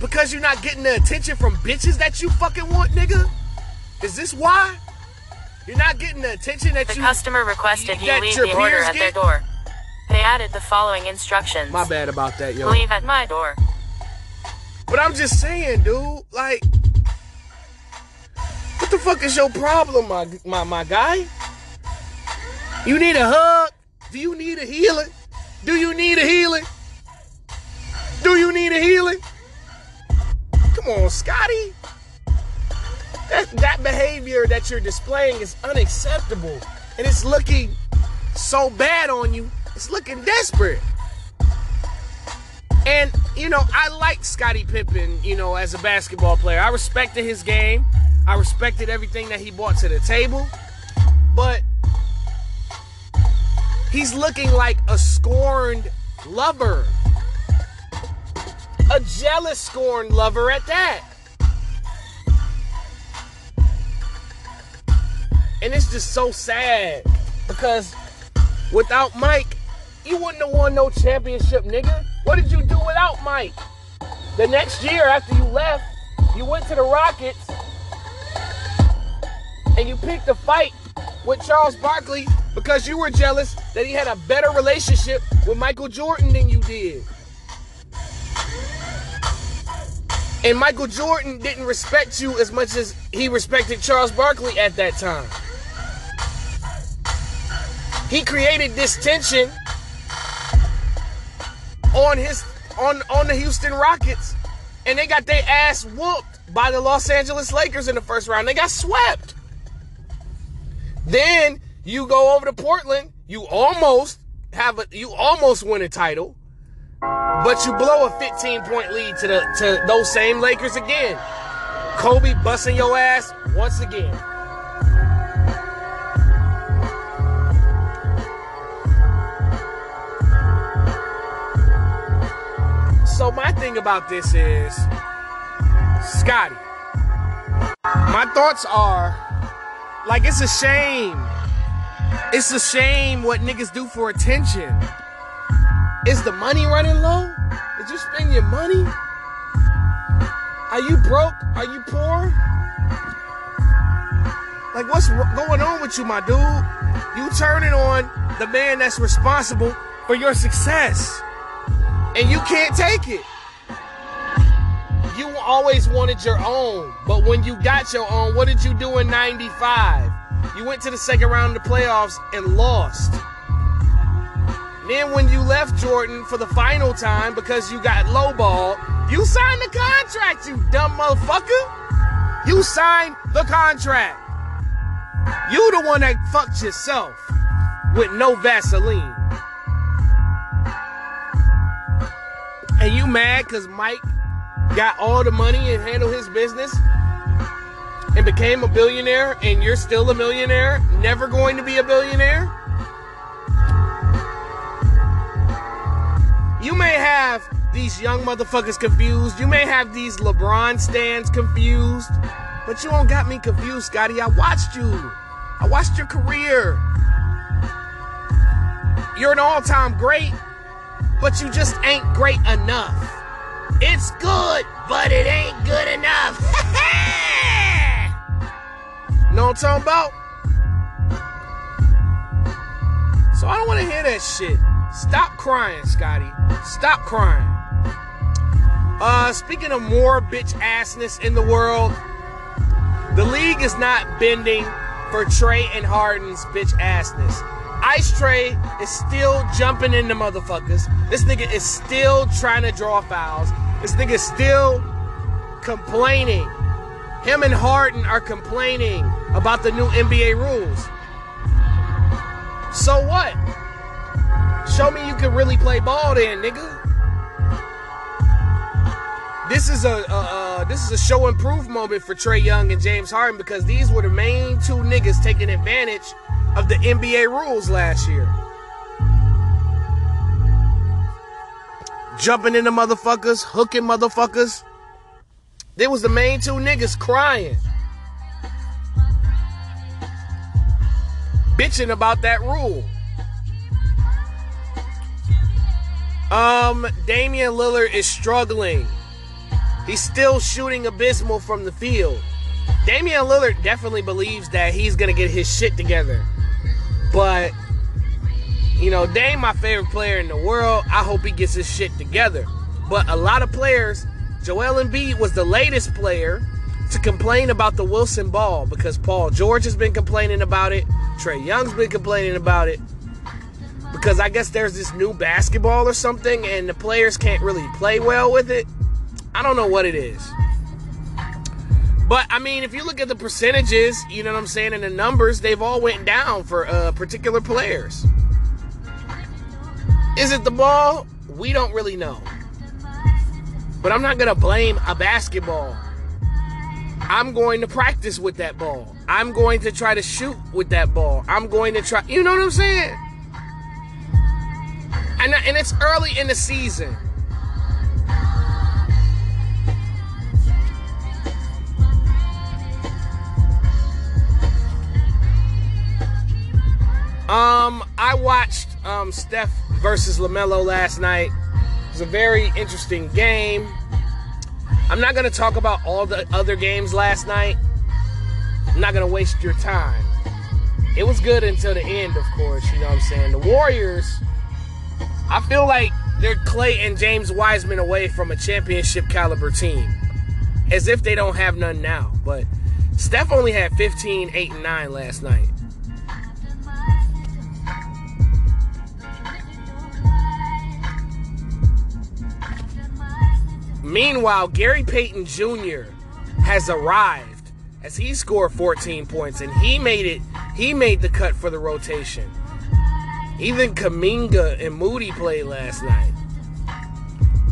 Because 0.00 0.32
you're 0.32 0.40
not 0.40 0.62
getting 0.62 0.84
the 0.84 0.94
attention 0.94 1.34
from 1.34 1.56
bitches 1.56 1.98
that 1.98 2.22
you 2.22 2.30
fucking 2.30 2.68
want, 2.68 2.92
nigga? 2.92 3.28
Is 4.00 4.14
this 4.14 4.32
why? 4.32 4.78
You're 5.66 5.76
not 5.76 5.98
getting 5.98 6.22
the 6.22 6.34
attention 6.34 6.74
that 6.74 6.86
The 6.86 6.94
you 6.94 7.00
The 7.00 7.06
customer 7.06 7.44
requested 7.44 8.00
you 8.00 8.12
leave 8.20 8.36
your 8.36 8.46
the 8.46 8.54
order 8.54 8.76
at 8.76 8.94
their 8.94 9.10
door. 9.10 9.42
They 10.08 10.20
added 10.20 10.52
the 10.52 10.60
following 10.60 11.06
instructions. 11.06 11.72
My 11.72 11.84
bad 11.84 12.08
about 12.08 12.38
that, 12.38 12.54
yo. 12.54 12.70
Leave 12.70 12.92
at 12.92 13.02
my 13.02 13.26
door. 13.26 13.56
But 14.86 15.00
I'm 15.00 15.14
just 15.14 15.40
saying, 15.40 15.82
dude, 15.82 16.22
like, 16.30 16.62
what 18.78 18.88
the 18.92 18.98
fuck 18.98 19.24
is 19.24 19.36
your 19.36 19.50
problem, 19.50 20.06
my 20.06 20.28
my 20.44 20.62
my 20.62 20.84
guy? 20.84 21.26
You 22.86 23.00
need 23.00 23.16
a 23.16 23.26
hug? 23.26 23.72
Do 24.12 24.20
you 24.20 24.36
need 24.36 24.58
a 24.58 24.64
healing? 24.64 25.10
Do 25.64 25.74
you 25.74 25.94
need 25.94 26.18
a 26.18 26.26
healing? 26.26 26.64
Do 28.22 28.36
you 28.36 28.52
need 28.52 28.72
a 28.72 28.80
healing? 28.80 29.18
Come 30.74 30.88
on, 30.88 31.10
Scottie. 31.10 31.74
That, 33.28 33.48
that 33.56 33.82
behavior 33.82 34.46
that 34.46 34.70
you're 34.70 34.80
displaying 34.80 35.40
is 35.40 35.56
unacceptable. 35.62 36.58
And 36.98 37.06
it's 37.06 37.24
looking 37.24 37.70
so 38.34 38.70
bad 38.70 39.10
on 39.10 39.34
you. 39.34 39.50
It's 39.76 39.90
looking 39.90 40.22
desperate. 40.24 40.80
And, 42.86 43.12
you 43.36 43.48
know, 43.48 43.62
I 43.72 43.88
liked 43.88 44.24
Scottie 44.24 44.64
Pippen, 44.64 45.22
you 45.22 45.36
know, 45.36 45.54
as 45.54 45.74
a 45.74 45.78
basketball 45.78 46.36
player. 46.38 46.60
I 46.60 46.70
respected 46.70 47.24
his 47.24 47.42
game. 47.42 47.84
I 48.26 48.34
respected 48.36 48.88
everything 48.88 49.28
that 49.28 49.40
he 49.40 49.50
brought 49.50 49.76
to 49.78 49.88
the 49.88 50.00
table. 50.00 50.46
But 51.34 51.62
he's 53.90 54.14
looking 54.14 54.50
like 54.52 54.78
a 54.88 54.96
scorned 54.96 55.90
lover. 56.26 56.86
A 58.92 59.00
jealous 59.00 59.58
scorned 59.58 60.10
lover 60.10 60.50
at 60.50 60.66
that. 60.66 61.04
And 65.62 65.74
it's 65.74 65.90
just 65.92 66.12
so 66.12 66.30
sad 66.30 67.04
because 67.46 67.94
without 68.72 69.14
Mike, 69.14 69.56
you 70.06 70.16
wouldn't 70.16 70.42
have 70.42 70.52
won 70.52 70.74
no 70.74 70.88
championship, 70.90 71.64
nigga. 71.64 72.04
What 72.24 72.36
did 72.36 72.50
you 72.50 72.62
do 72.62 72.78
without 72.86 73.22
Mike? 73.22 73.52
The 74.36 74.46
next 74.46 74.82
year 74.82 75.04
after 75.04 75.34
you 75.34 75.44
left, 75.44 75.84
you 76.36 76.44
went 76.44 76.66
to 76.68 76.74
the 76.74 76.82
Rockets 76.82 77.50
and 79.76 79.88
you 79.88 79.96
picked 79.96 80.28
a 80.28 80.34
fight 80.34 80.72
with 81.26 81.44
Charles 81.46 81.76
Barkley 81.76 82.26
because 82.54 82.86
you 82.88 82.98
were 82.98 83.10
jealous 83.10 83.54
that 83.74 83.86
he 83.86 83.92
had 83.92 84.06
a 84.06 84.16
better 84.28 84.50
relationship 84.50 85.22
with 85.46 85.58
Michael 85.58 85.88
Jordan 85.88 86.32
than 86.32 86.48
you 86.48 86.60
did. 86.60 87.02
And 90.42 90.58
Michael 90.58 90.86
Jordan 90.86 91.38
didn't 91.38 91.64
respect 91.64 92.20
you 92.20 92.38
as 92.40 92.50
much 92.50 92.74
as 92.74 92.94
he 93.12 93.28
respected 93.28 93.82
Charles 93.82 94.10
Barkley 94.10 94.58
at 94.58 94.74
that 94.76 94.94
time. 94.94 95.28
He 98.08 98.24
created 98.24 98.72
this 98.72 98.96
tension 99.02 99.50
on 101.94 102.16
his 102.16 102.42
on 102.78 103.02
on 103.10 103.26
the 103.26 103.34
Houston 103.34 103.74
Rockets, 103.74 104.34
and 104.86 104.98
they 104.98 105.06
got 105.06 105.26
their 105.26 105.42
ass 105.46 105.84
whooped 105.84 106.54
by 106.54 106.70
the 106.70 106.80
Los 106.80 107.10
Angeles 107.10 107.52
Lakers 107.52 107.86
in 107.86 107.94
the 107.94 108.00
first 108.00 108.26
round. 108.26 108.48
They 108.48 108.54
got 108.54 108.70
swept. 108.70 109.34
Then 111.06 111.60
you 111.84 112.06
go 112.06 112.36
over 112.36 112.46
to 112.46 112.52
Portland. 112.52 113.12
You 113.26 113.46
almost 113.46 114.20
have 114.52 114.78
a 114.78 114.86
you 114.90 115.12
almost 115.12 115.62
win 115.62 115.82
a 115.82 115.88
title, 115.88 116.36
but 117.00 117.64
you 117.64 117.72
blow 117.74 118.06
a 118.06 118.10
15 118.18 118.62
point 118.62 118.92
lead 118.92 119.16
to 119.18 119.28
the 119.28 119.40
to 119.58 119.84
those 119.86 120.12
same 120.12 120.40
Lakers 120.40 120.76
again. 120.76 121.18
Kobe 121.96 122.34
busting 122.42 122.76
your 122.76 122.96
ass 122.96 123.32
once 123.54 123.80
again. 123.80 124.12
So 133.06 133.30
my 133.30 133.52
thing 133.52 133.76
about 133.76 134.08
this 134.08 134.34
is, 134.34 134.74
Scottie. 136.02 136.56
My 137.84 138.30
thoughts 138.32 138.64
are, 138.64 139.14
like 140.08 140.24
it's 140.24 140.40
a 140.40 140.48
shame. 140.48 141.29
It's 142.32 142.52
a 142.52 142.60
shame 142.60 143.24
what 143.24 143.40
niggas 143.40 143.72
do 143.72 143.86
for 143.88 144.08
attention. 144.08 144.72
Is 146.06 146.22
the 146.22 146.30
money 146.30 146.64
running 146.64 146.94
low? 146.94 147.34
Did 147.76 147.90
you 147.90 147.98
spend 147.98 148.32
your 148.32 148.42
money? 148.42 148.84
Are 150.70 150.80
you 150.80 150.96
broke? 150.98 151.34
Are 151.56 151.64
you 151.64 151.82
poor? 151.88 152.32
Like 154.76 154.88
what's 154.88 155.08
going 155.08 155.60
on 155.60 155.80
with 155.80 155.98
you, 155.98 156.04
my 156.04 156.20
dude? 156.20 156.38
You 157.16 157.28
turning 157.36 157.72
on 157.72 158.08
the 158.38 158.46
man 158.46 158.78
that's 158.78 159.00
responsible 159.00 159.76
for 160.06 160.14
your 160.14 160.32
success 160.32 161.20
and 162.14 162.30
you 162.30 162.38
can't 162.42 162.76
take 162.76 163.08
it. 163.08 163.24
You 165.18 165.36
always 165.38 165.88
wanted 165.88 166.24
your 166.24 166.38
own, 166.38 166.94
but 167.08 167.24
when 167.24 167.42
you 167.42 167.56
got 167.56 167.92
your 167.92 168.08
own, 168.08 168.36
what 168.36 168.46
did 168.46 168.62
you 168.62 168.72
do 168.72 168.98
in 168.98 169.08
95? 169.08 170.09
You 170.56 170.64
went 170.64 170.82
to 170.82 170.90
the 170.90 170.98
second 170.98 171.28
round 171.28 171.56
of 171.56 171.62
the 171.62 171.68
playoffs 171.68 172.18
and 172.34 172.56
lost. 172.56 173.12
Then 174.88 175.12
when 175.12 175.28
you 175.28 175.40
left 175.40 175.76
Jordan 175.80 176.24
for 176.24 176.36
the 176.36 176.48
final 176.48 176.92
time 176.92 177.34
because 177.34 177.70
you 177.70 177.80
got 177.80 178.06
lowballed, 178.06 178.76
you 179.10 179.24
signed 179.24 179.60
the 179.62 179.78
contract, 179.78 180.48
you 180.48 180.56
dumb 180.70 180.92
motherfucker. 180.92 182.46
You 182.46 182.62
signed 182.62 183.16
the 183.32 183.44
contract. 183.44 184.18
You 185.52 185.70
the 185.70 185.82
one 185.86 186.00
that 186.00 186.16
fucked 186.32 186.62
yourself 186.62 187.14
with 187.94 188.12
no 188.12 188.34
Vaseline. 188.36 189.14
And 192.80 192.94
you 192.94 193.06
mad 193.06 193.44
because 193.46 193.68
Mike 193.68 194.00
got 194.74 194.98
all 194.98 195.22
the 195.22 195.30
money 195.30 195.74
and 195.74 195.82
handled 195.82 196.14
his 196.14 196.28
business 196.30 196.74
and 198.16 198.24
became 198.24 198.64
a 198.64 198.68
billionaire 198.68 199.36
and 199.42 199.62
you're 199.62 199.76
still 199.76 200.10
a 200.10 200.14
millionaire, 200.14 200.80
never 200.98 201.26
going 201.26 201.56
to 201.56 201.62
be 201.62 201.78
a 201.78 201.84
billionaire? 201.84 202.50
You 206.62 206.74
may 206.74 206.94
have 206.94 207.48
these 207.72 208.00
young 208.00 208.20
motherfuckers 208.20 208.78
confused. 208.78 209.40
You 209.40 209.46
may 209.46 209.64
have 209.64 209.94
these 209.94 210.18
LeBron 210.18 210.80
stands 210.80 211.30
confused. 211.30 212.10
But 212.66 212.84
you 212.84 212.90
don't 212.90 213.08
got 213.08 213.28
me 213.28 213.38
confused, 213.38 213.86
Scottie. 213.86 214.20
I 214.20 214.26
watched 214.26 214.76
you. 214.76 215.10
I 215.60 215.66
watched 215.66 215.96
your 215.96 216.06
career. 216.06 216.78
You're 219.18 219.32
an 219.32 219.38
all-time 219.38 219.98
great, 219.98 220.32
but 221.20 221.40
you 221.40 221.50
just 221.50 221.76
ain't 221.84 222.04
great 222.14 222.40
enough. 222.46 222.94
It's 223.80 224.10
good, 224.12 224.64
but 224.88 225.12
it 225.12 225.26
ain't 225.26 225.64
good 225.64 225.88
enough. 225.88 226.38
know 229.40 229.46
what 229.46 229.64
I'm 229.64 229.82
talking 229.82 229.82
about? 229.82 230.12
So 233.38 233.48
I 233.48 233.56
don't 233.56 233.66
want 233.66 233.80
to 233.80 233.86
hear 233.90 234.02
that 234.02 234.20
shit. 234.20 234.58
Stop 234.92 235.36
crying, 235.38 235.84
Scottie. 235.86 236.30
Stop 236.64 237.00
crying. 237.00 237.46
Uh, 239.00 239.32
speaking 239.32 239.72
of 239.72 239.80
more 239.80 240.20
bitch 240.20 240.52
assness 240.60 241.24
in 241.24 241.34
the 241.34 241.40
world, 241.42 241.92
the 243.16 243.24
league 243.24 243.62
is 243.62 243.76
not 243.78 244.20
bending 244.20 244.62
for 245.10 245.24
Trae 245.24 245.66
and 245.74 245.86
Harden's 245.86 246.44
bitch 246.46 246.74
assness. 246.78 247.42
Ice 247.82 248.12
Trae 248.12 248.58
is 248.82 248.90
still 248.90 249.42
jumping 249.56 249.94
into 249.94 250.14
motherfuckers. 250.14 250.86
This 251.08 251.24
nigga 251.24 251.50
is 251.50 251.64
still 251.64 252.26
trying 252.26 252.62
to 252.62 252.72
draw 252.72 253.00
fouls. 253.00 253.48
This 253.80 253.92
nigga 253.92 254.12
is 254.12 254.22
still 254.22 254.84
complaining. 255.62 256.46
Him 257.22 257.42
and 257.42 257.52
Harden 257.52 258.06
are 258.06 258.20
complaining 258.20 259.04
about 259.34 259.62
the 259.62 259.70
new 259.72 259.86
NBA 259.88 260.36
rules. 260.36 260.88
So 262.74 263.04
what? 263.06 263.34
Show 264.76 264.90
me 264.90 265.06
you 265.06 265.14
can 265.16 265.34
really 265.34 265.56
play 265.56 265.80
ball 265.80 266.14
then, 266.14 266.38
nigga. 266.38 266.78
This 269.50 269.68
is 269.68 269.84
a 269.84 270.64
this 270.68 270.84
is 270.84 270.92
a 270.92 270.98
show 270.98 271.26
and 271.26 271.38
prove 271.38 271.68
moment 271.68 272.02
for 272.02 272.14
Trae 272.14 272.42
Young 272.42 272.70
and 272.70 272.80
James 272.80 273.10
Harden 273.10 273.36
because 273.36 273.64
these 273.64 273.90
were 273.90 274.02
the 274.02 274.08
main 274.08 274.60
two 274.60 274.76
niggas 274.76 275.22
taking 275.22 275.50
advantage 275.50 276.14
of 276.56 276.68
the 276.68 276.76
NBA 276.76 277.26
rules 277.28 277.68
last 277.68 278.08
year. 278.08 278.32
Jumping 282.18 282.54
into 282.54 282.70
motherfuckers, 282.70 283.42
hooking 283.42 283.82
motherfuckers. 283.82 284.62
They 285.76 285.86
was 285.86 286.02
the 286.02 286.08
main 286.08 286.40
two 286.40 286.52
niggas 286.52 286.98
crying. 286.98 287.56
Bitching 291.56 291.90
about 291.90 292.22
that 292.22 292.40
rule. 292.40 292.84
Um, 296.30 296.86
Damian 297.06 297.52
Lillard 297.52 297.92
is 297.92 298.06
struggling. 298.06 298.86
He's 299.86 300.02
still 300.02 300.38
shooting 300.38 300.86
abysmal 300.86 301.40
from 301.40 301.64
the 301.64 301.72
field. 301.72 302.22
Damian 302.86 303.24
Lillard 303.24 303.62
definitely 303.62 304.02
believes 304.02 304.48
that 304.50 304.72
he's 304.72 304.96
gonna 304.96 305.12
get 305.12 305.30
his 305.30 305.52
shit 305.52 305.76
together. 305.76 306.24
But 307.12 307.52
you 308.76 308.90
know, 308.90 309.06
Dame 309.06 309.40
my 309.40 309.52
favorite 309.52 309.90
player 309.90 310.18
in 310.18 310.28
the 310.28 310.36
world. 310.36 310.84
I 310.86 311.02
hope 311.02 311.20
he 311.20 311.32
gets 311.32 311.52
his 311.54 311.68
shit 311.68 311.96
together. 311.98 312.46
But 312.88 313.08
a 313.08 313.16
lot 313.16 313.42
of 313.42 313.52
players, 313.52 314.06
Joel 314.42 314.82
Embiid 314.82 315.18
was 315.18 315.32
the 315.32 315.44
latest 315.44 315.94
player 315.94 316.42
to 316.90 316.98
complain 316.98 317.50
about 317.50 317.76
the 317.76 317.84
Wilson 317.84 318.30
ball 318.30 318.66
because 318.66 318.98
Paul 318.98 319.30
George 319.30 319.64
has 319.64 319.76
been 319.76 319.92
complaining 319.92 320.42
about 320.42 320.72
it. 320.72 320.84
Trae 321.18 321.44
Young's 321.44 321.72
been 321.74 321.90
complaining 321.90 322.36
about 322.36 322.68
it. 322.68 322.80
because 323.92 324.20
I 324.20 324.28
guess 324.28 324.50
there's 324.50 324.74
this 324.74 324.92
new 324.94 325.12
basketball 325.12 325.86
or 325.86 325.92
something, 325.92 326.46
and 326.46 326.68
the 326.68 326.74
players 326.74 327.16
can't 327.16 327.42
really 327.42 327.66
play 327.76 328.00
well 328.00 328.32
with 328.32 328.50
it. 328.50 328.66
I 329.34 329.42
don't 329.42 329.56
know 329.56 329.66
what 329.66 329.84
it 329.84 329.94
is. 329.94 330.26
But 332.08 332.26
I 332.30 332.38
mean, 332.38 332.64
if 332.64 332.74
you 332.74 332.84
look 332.84 333.00
at 333.00 333.08
the 333.08 333.14
percentages, 333.14 334.02
you 334.10 334.22
know 334.22 334.32
what 334.32 334.38
I'm 334.38 334.46
saying, 334.46 334.72
and 334.72 334.82
the 334.82 334.90
numbers, 334.90 335.40
they've 335.40 335.60
all 335.60 335.80
went 335.80 336.04
down 336.04 336.44
for 336.44 336.66
uh, 336.66 336.92
particular 336.92 337.40
players. 337.40 338.04
Is 340.18 340.32
it 340.32 340.44
the 340.44 340.50
ball? 340.50 341.06
We 341.28 341.52
don't 341.52 341.72
really 341.72 341.96
know. 341.96 342.20
But 343.82 343.92
I'm 343.92 344.02
not 344.02 344.18
gonna 344.18 344.34
blame 344.34 344.78
a 344.86 344.94
basketball. 344.94 345.76
I'm 347.02 347.32
going 347.32 347.60
to 347.62 347.66
practice 347.66 348.18
with 348.18 348.36
that 348.36 348.56
ball. 348.56 348.94
I'm 349.08 349.32
going 349.32 349.60
to 349.60 349.72
try 349.72 349.94
to 349.94 350.02
shoot 350.02 350.36
with 350.52 350.68
that 350.70 350.94
ball. 350.94 351.24
I'm 351.26 351.48
going 351.48 351.74
to 351.74 351.82
try. 351.82 352.02
You 352.06 352.22
know 352.22 352.30
what 352.30 352.42
I'm 352.42 352.50
saying? 352.50 352.96
And 355.20 355.34
and 355.34 355.56
it's 355.56 355.74
early 355.82 356.16
in 356.18 356.28
the 356.28 356.34
season. 356.34 356.96
Um, 367.28 367.84
I 367.96 368.16
watched 368.16 368.68
um, 368.84 369.12
Steph 369.12 369.52
versus 369.82 370.18
LaMelo 370.18 370.64
last 370.64 370.98
night. 370.98 371.30
Was 372.00 372.08
a 372.08 372.12
very 372.12 372.50
interesting 372.56 373.08
game. 373.08 373.68
I'm 374.88 375.00
not 375.00 375.12
going 375.12 375.30
to 375.30 375.30
talk 375.30 375.56
about 375.56 375.84
all 375.84 376.06
the 376.06 376.26
other 376.32 376.56
games 376.56 376.94
last 376.94 377.26
night. 377.26 377.58
I'm 378.68 378.80
not 378.80 378.94
going 378.94 379.06
to 379.06 379.12
waste 379.12 379.42
your 379.42 379.52
time. 379.54 380.02
It 380.96 381.06
was 381.06 381.20
good 381.20 381.44
until 381.44 381.74
the 381.74 381.84
end, 381.84 382.16
of 382.16 382.24
course. 382.34 382.64
You 382.72 382.78
know 382.78 382.86
what 382.86 382.94
I'm 382.94 383.00
saying? 383.00 383.32
The 383.32 383.38
Warriors, 383.38 384.10
I 385.28 385.44
feel 385.46 385.66
like 385.66 385.92
they're 386.22 386.40
Clay 386.46 386.78
and 386.78 386.96
James 386.96 387.30
Wiseman 387.30 387.78
away 387.78 388.08
from 388.08 388.30
a 388.30 388.36
championship 388.36 389.06
caliber 389.10 389.50
team. 389.50 389.86
As 390.72 390.88
if 390.88 391.02
they 391.02 391.14
don't 391.14 391.36
have 391.36 391.58
none 391.58 391.82
now. 391.82 392.12
But 392.24 392.44
Steph 392.96 393.30
only 393.30 393.52
had 393.52 393.72
15, 393.72 394.30
8, 394.32 394.52
and 394.52 394.62
9 394.62 394.92
last 394.92 395.22
night. 395.22 395.48
Meanwhile, 403.90 404.48
Gary 404.48 404.84
Payton 404.84 405.24
Jr. 405.24 405.90
has 406.44 406.70
arrived 406.70 407.50
as 407.82 407.96
he 407.96 408.14
scored 408.14 408.52
14 408.52 409.04
points 409.04 409.40
and 409.40 409.52
he 409.54 409.80
made 409.80 410.06
it, 410.06 410.22
he 410.54 410.72
made 410.72 411.02
the 411.02 411.08
cut 411.08 411.34
for 411.34 411.50
the 411.50 411.58
rotation. 411.58 412.30
Even 413.40 413.74
Kuminga 413.74 414.64
and 414.64 414.76
Moody 414.76 415.10
played 415.10 415.46
last 415.46 415.82
night. 415.82 416.12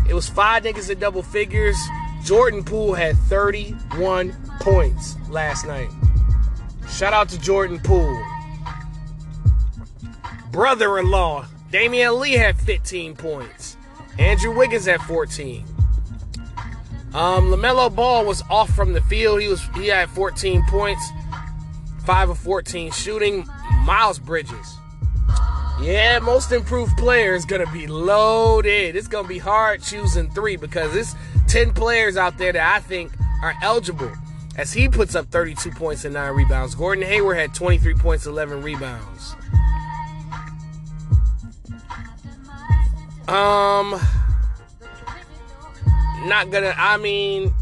It 0.08 0.14
was 0.14 0.28
five 0.28 0.62
niggas 0.62 0.90
in 0.90 1.00
double 1.00 1.24
figures. 1.24 1.76
Jordan 2.24 2.62
Poole 2.62 2.94
had 2.94 3.16
31 3.16 4.36
points 4.60 5.16
last 5.28 5.66
night. 5.66 5.90
Shout 6.88 7.12
out 7.12 7.28
to 7.30 7.40
Jordan 7.40 7.80
Poole. 7.80 8.24
Brother 10.52 10.98
in 10.98 11.10
law, 11.10 11.46
Damian 11.72 12.20
Lee 12.20 12.34
had 12.34 12.56
15 12.56 13.16
points. 13.16 13.76
Andrew 14.20 14.56
Wiggins 14.56 14.86
had 14.86 15.00
14. 15.02 15.64
Um, 17.14 17.50
Lamelo 17.50 17.94
Ball 17.94 18.24
was 18.24 18.42
off 18.50 18.70
from 18.70 18.92
the 18.92 19.00
field. 19.02 19.40
He 19.40 19.48
was 19.48 19.62
he 19.74 19.88
had 19.88 20.10
14 20.10 20.62
points, 20.68 21.10
five 22.04 22.28
of 22.28 22.38
14 22.38 22.92
shooting. 22.92 23.46
Miles 23.84 24.18
Bridges, 24.18 24.76
yeah, 25.80 26.18
most 26.18 26.52
improved 26.52 26.96
player 26.98 27.34
is 27.34 27.44
gonna 27.44 27.70
be 27.72 27.86
loaded. 27.86 28.96
It's 28.96 29.08
gonna 29.08 29.28
be 29.28 29.38
hard 29.38 29.82
choosing 29.82 30.28
three 30.30 30.56
because 30.56 30.92
there's 30.92 31.14
10 31.46 31.72
players 31.72 32.16
out 32.16 32.36
there 32.36 32.52
that 32.52 32.74
I 32.76 32.80
think 32.80 33.12
are 33.42 33.54
eligible. 33.62 34.12
As 34.56 34.72
he 34.72 34.88
puts 34.88 35.14
up 35.14 35.26
32 35.30 35.70
points 35.70 36.04
and 36.04 36.14
nine 36.14 36.34
rebounds. 36.34 36.74
Gordon 36.74 37.04
Hayward 37.04 37.36
had 37.36 37.54
23 37.54 37.94
points, 37.94 38.26
11 38.26 38.60
rebounds. 38.62 39.36
Um 43.28 44.00
not 46.26 46.50
gonna 46.50 46.74
i 46.76 46.96
mean 46.96 47.52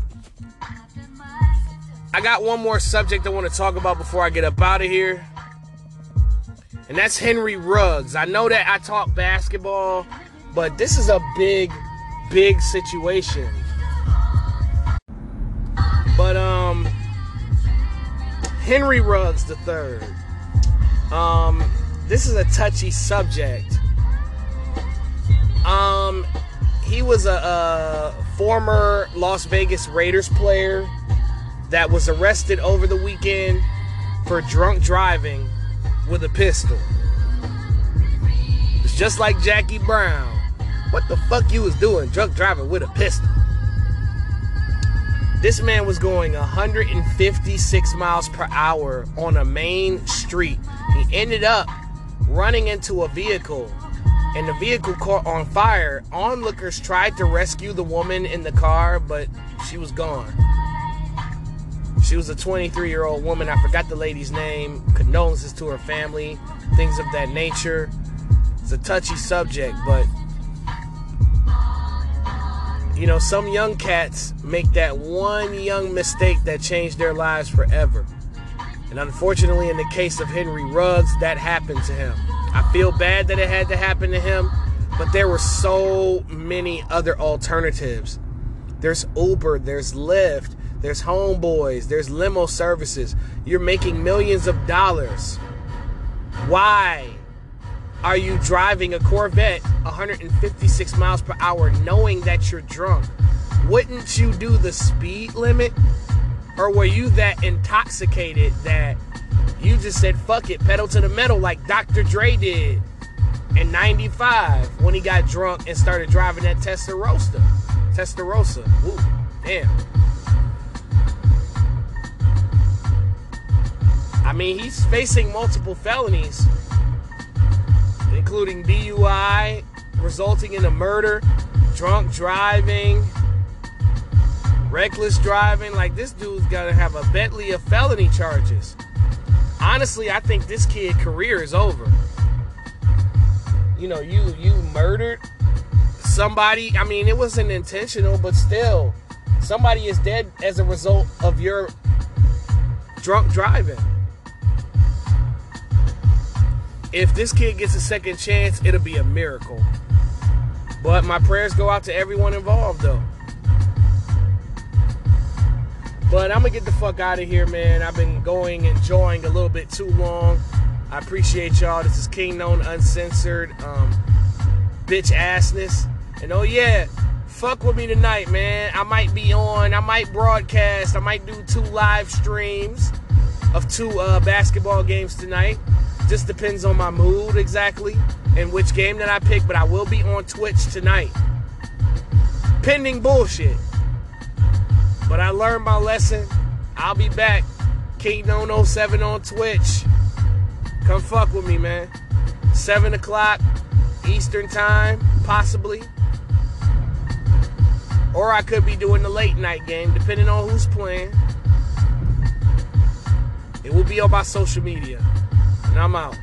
i 2.14 2.20
got 2.20 2.42
one 2.42 2.60
more 2.60 2.80
subject 2.80 3.26
i 3.26 3.30
want 3.30 3.50
to 3.50 3.56
talk 3.56 3.76
about 3.76 3.98
before 3.98 4.22
i 4.22 4.30
get 4.30 4.44
up 4.44 4.60
out 4.60 4.80
of 4.80 4.90
here. 4.90 5.24
And 6.88 6.96
that's 6.96 7.18
henry 7.18 7.56
ruggs. 7.56 8.14
I 8.14 8.24
know 8.24 8.48
that 8.48 8.68
i 8.68 8.78
talk 8.78 9.14
basketball 9.14 10.06
but 10.54 10.78
this 10.78 10.96
is 10.96 11.08
a 11.08 11.20
big 11.36 11.70
big 12.30 12.60
situation. 12.60 13.48
But 16.16 16.36
um 16.36 16.86
henry 18.62 19.00
ruggs 19.00 19.44
the 19.44 19.56
third. 19.56 20.02
Um 21.12 21.62
this 22.08 22.26
is 22.26 22.34
a 22.34 22.44
touchy 22.44 22.90
subject. 22.90 23.78
Um 25.64 26.24
he 26.86 27.02
was 27.02 27.26
a, 27.26 27.32
a, 27.32 28.24
former 28.36 29.08
Las 29.14 29.44
Vegas 29.44 29.88
Raiders 29.88 30.28
player 30.28 30.88
that 31.70 31.90
was 31.90 32.08
arrested 32.08 32.60
over 32.60 32.86
the 32.86 32.96
weekend 32.96 33.60
for 34.26 34.40
drunk 34.42 34.82
driving 34.82 35.48
with 36.08 36.22
a 36.22 36.28
pistol. 36.28 36.78
It's 38.84 38.96
just 38.96 39.18
like 39.18 39.40
Jackie 39.40 39.78
Brown. 39.78 40.32
What 40.90 41.08
the 41.08 41.16
fuck 41.28 41.52
you 41.52 41.62
was 41.62 41.74
doing 41.74 42.08
drunk 42.10 42.36
driving 42.36 42.68
with 42.68 42.82
a 42.82 42.88
pistol? 42.88 43.28
This 45.42 45.60
man 45.60 45.86
was 45.86 45.98
going 45.98 46.34
156 46.34 47.94
miles 47.94 48.28
per 48.28 48.46
hour 48.50 49.06
on 49.16 49.36
a 49.36 49.44
main 49.44 50.06
street. 50.06 50.58
He 50.94 51.16
ended 51.16 51.42
up 51.42 51.68
running 52.28 52.68
into 52.68 53.02
a 53.02 53.08
vehicle 53.08 53.70
and 54.36 54.46
the 54.46 54.52
vehicle 54.52 54.92
caught 54.92 55.24
on 55.24 55.46
fire. 55.46 56.04
Onlookers 56.12 56.78
tried 56.78 57.16
to 57.16 57.24
rescue 57.24 57.72
the 57.72 57.82
woman 57.82 58.26
in 58.26 58.42
the 58.42 58.52
car, 58.52 59.00
but 59.00 59.28
she 59.66 59.78
was 59.78 59.90
gone. 59.90 60.30
She 62.04 62.16
was 62.16 62.28
a 62.28 62.36
23 62.36 62.90
year 62.90 63.04
old 63.04 63.24
woman. 63.24 63.48
I 63.48 63.60
forgot 63.62 63.88
the 63.88 63.96
lady's 63.96 64.30
name. 64.30 64.82
Condolences 64.92 65.54
to 65.54 65.66
her 65.68 65.78
family, 65.78 66.38
things 66.76 66.98
of 66.98 67.06
that 67.12 67.30
nature. 67.30 67.90
It's 68.60 68.72
a 68.72 68.78
touchy 68.78 69.16
subject, 69.16 69.74
but 69.86 70.04
you 72.94 73.06
know, 73.06 73.18
some 73.18 73.48
young 73.48 73.76
cats 73.76 74.34
make 74.44 74.70
that 74.72 74.98
one 74.98 75.54
young 75.54 75.94
mistake 75.94 76.36
that 76.44 76.60
changed 76.60 76.98
their 76.98 77.14
lives 77.14 77.48
forever. 77.48 78.04
And 78.90 79.00
unfortunately, 79.00 79.70
in 79.70 79.78
the 79.78 79.88
case 79.90 80.20
of 80.20 80.28
Henry 80.28 80.64
Ruggs, 80.64 81.10
that 81.20 81.38
happened 81.38 81.82
to 81.84 81.92
him. 81.92 82.25
I 82.56 82.62
feel 82.72 82.90
bad 82.90 83.28
that 83.28 83.38
it 83.38 83.50
had 83.50 83.68
to 83.68 83.76
happen 83.76 84.10
to 84.12 84.18
him, 84.18 84.50
but 84.96 85.12
there 85.12 85.28
were 85.28 85.36
so 85.36 86.24
many 86.26 86.82
other 86.88 87.14
alternatives. 87.20 88.18
There's 88.80 89.06
Uber, 89.14 89.58
there's 89.58 89.92
Lyft, 89.92 90.56
there's 90.80 91.02
Homeboys, 91.02 91.88
there's 91.88 92.08
limo 92.08 92.46
services. 92.46 93.14
You're 93.44 93.60
making 93.60 94.02
millions 94.02 94.46
of 94.46 94.66
dollars. 94.66 95.36
Why 96.48 97.10
are 98.02 98.16
you 98.16 98.38
driving 98.38 98.94
a 98.94 99.00
Corvette 99.00 99.60
156 99.82 100.96
miles 100.96 101.20
per 101.20 101.36
hour 101.40 101.68
knowing 101.82 102.22
that 102.22 102.50
you're 102.50 102.62
drunk? 102.62 103.04
Wouldn't 103.68 104.16
you 104.16 104.32
do 104.32 104.56
the 104.56 104.72
speed 104.72 105.34
limit? 105.34 105.74
Or 106.56 106.72
were 106.72 106.86
you 106.86 107.10
that 107.10 107.44
intoxicated 107.44 108.54
that 108.64 108.96
you 109.60 109.76
just 109.76 110.00
said, 110.00 110.16
fuck 110.16 110.50
it, 110.50 110.60
pedal 110.60 110.88
to 110.88 111.00
the 111.00 111.08
metal 111.08 111.38
like 111.38 111.64
Dr. 111.66 112.02
Dre 112.02 112.36
did 112.36 112.80
in 113.56 113.72
95 113.72 114.80
when 114.82 114.94
he 114.94 115.00
got 115.00 115.26
drunk 115.26 115.68
and 115.68 115.76
started 115.76 116.10
driving 116.10 116.44
that 116.44 116.56
Testarossa. 116.58 117.40
Testarossa. 117.94 118.66
Ooh, 118.84 118.98
damn. 119.44 119.68
I 124.24 124.32
mean, 124.32 124.58
he's 124.58 124.84
facing 124.86 125.32
multiple 125.32 125.74
felonies, 125.74 126.46
including 128.12 128.64
DUI, 128.64 129.64
resulting 129.98 130.54
in 130.54 130.64
a 130.64 130.70
murder, 130.70 131.22
drunk 131.74 132.12
driving, 132.12 133.04
reckless 134.70 135.18
driving. 135.18 135.72
Like, 135.72 135.96
this 135.96 136.12
dude's 136.12 136.44
gotta 136.46 136.72
have 136.72 136.94
a 136.96 137.02
Bentley 137.12 137.52
of 137.52 137.62
felony 137.62 138.10
charges 138.10 138.76
honestly, 139.60 140.10
I 140.10 140.20
think 140.20 140.46
this 140.46 140.66
kid 140.66 140.96
career 140.96 141.42
is 141.42 141.54
over. 141.54 141.90
You 143.78 143.88
know, 143.88 144.00
you 144.00 144.34
you 144.38 144.54
murdered 144.74 145.20
somebody. 145.98 146.76
I 146.78 146.84
mean, 146.84 147.08
it 147.08 147.16
wasn't 147.16 147.50
intentional, 147.50 148.18
but 148.18 148.34
still, 148.34 148.94
somebody 149.40 149.86
is 149.86 149.98
dead 149.98 150.30
as 150.42 150.58
a 150.58 150.64
result 150.64 151.06
of 151.22 151.40
your 151.40 151.68
drunk 153.02 153.32
driving. 153.32 153.78
if 156.96 157.14
this 157.14 157.30
kid 157.30 157.58
gets 157.58 157.74
a 157.74 157.80
second 157.80 158.16
chance, 158.16 158.64
it'll 158.64 158.80
be 158.80 158.96
a 158.96 159.04
miracle. 159.04 159.62
But 160.82 161.04
my 161.04 161.18
prayers 161.18 161.52
go 161.52 161.68
out 161.68 161.84
to 161.84 161.94
everyone 161.94 162.32
involved, 162.32 162.80
though. 162.80 163.02
But 166.10 166.30
I'm 166.30 166.38
gonna 166.38 166.50
get 166.50 166.64
the 166.64 166.72
fuck 166.72 167.00
out 167.00 167.18
of 167.18 167.28
here, 167.28 167.46
man. 167.46 167.82
I've 167.82 167.96
been 167.96 168.22
going 168.22 168.66
and 168.66 168.76
enjoying 168.76 169.24
a 169.24 169.28
little 169.28 169.48
bit 169.48 169.68
too 169.70 169.90
long. 169.90 170.38
I 170.90 170.98
appreciate 170.98 171.60
y'all. 171.60 171.82
This 171.82 171.98
is 171.98 172.06
King 172.06 172.38
Known 172.38 172.60
Uncensored, 172.60 173.50
um, 173.62 173.90
bitch 174.86 175.10
assness. 175.10 175.90
And 176.22 176.32
oh 176.32 176.42
yeah, 176.42 176.86
fuck 177.26 177.64
with 177.64 177.76
me 177.76 177.88
tonight, 177.88 178.30
man. 178.30 178.70
I 178.72 178.84
might 178.84 179.12
be 179.14 179.32
on. 179.32 179.74
I 179.74 179.80
might 179.80 180.12
broadcast. 180.12 180.94
I 180.94 181.00
might 181.00 181.26
do 181.26 181.42
two 181.42 181.60
live 181.60 182.08
streams 182.08 182.92
of 183.52 183.68
two 183.68 183.98
uh, 183.98 184.20
basketball 184.20 184.84
games 184.84 185.16
tonight. 185.16 185.58
Just 186.08 186.28
depends 186.28 186.64
on 186.64 186.76
my 186.76 186.90
mood 186.90 187.36
exactly 187.36 187.96
and 188.36 188.52
which 188.52 188.72
game 188.74 188.98
that 188.98 189.08
I 189.08 189.18
pick. 189.18 189.44
But 189.44 189.56
I 189.56 189.64
will 189.64 189.86
be 189.86 190.04
on 190.04 190.24
Twitch 190.24 190.72
tonight. 190.72 191.10
Pending 192.62 193.00
bullshit. 193.00 193.56
But 195.08 195.20
I 195.20 195.30
learned 195.30 195.64
my 195.64 195.78
lesson. 195.78 196.26
I'll 196.76 196.94
be 196.94 197.08
back. 197.08 197.44
King 197.98 198.26
Known 198.26 198.64
07 198.64 199.02
on 199.02 199.22
Twitch. 199.22 199.84
Come 200.86 201.00
fuck 201.00 201.32
with 201.32 201.46
me, 201.46 201.58
man. 201.58 201.88
7 202.54 202.94
o'clock 202.94 203.40
Eastern 204.08 204.48
Time, 204.48 205.00
possibly. 205.24 205.82
Or 208.14 208.32
I 208.32 208.42
could 208.42 208.64
be 208.64 208.76
doing 208.76 209.02
the 209.02 209.08
late 209.08 209.36
night 209.36 209.66
game, 209.66 209.92
depending 209.92 210.28
on 210.28 210.48
who's 210.48 210.66
playing. 210.66 211.12
It 213.64 213.74
will 213.74 213.84
be 213.84 214.00
on 214.00 214.10
my 214.10 214.22
social 214.22 214.62
media. 214.62 215.04
And 215.64 215.78
I'm 215.78 215.94
out. 215.96 216.16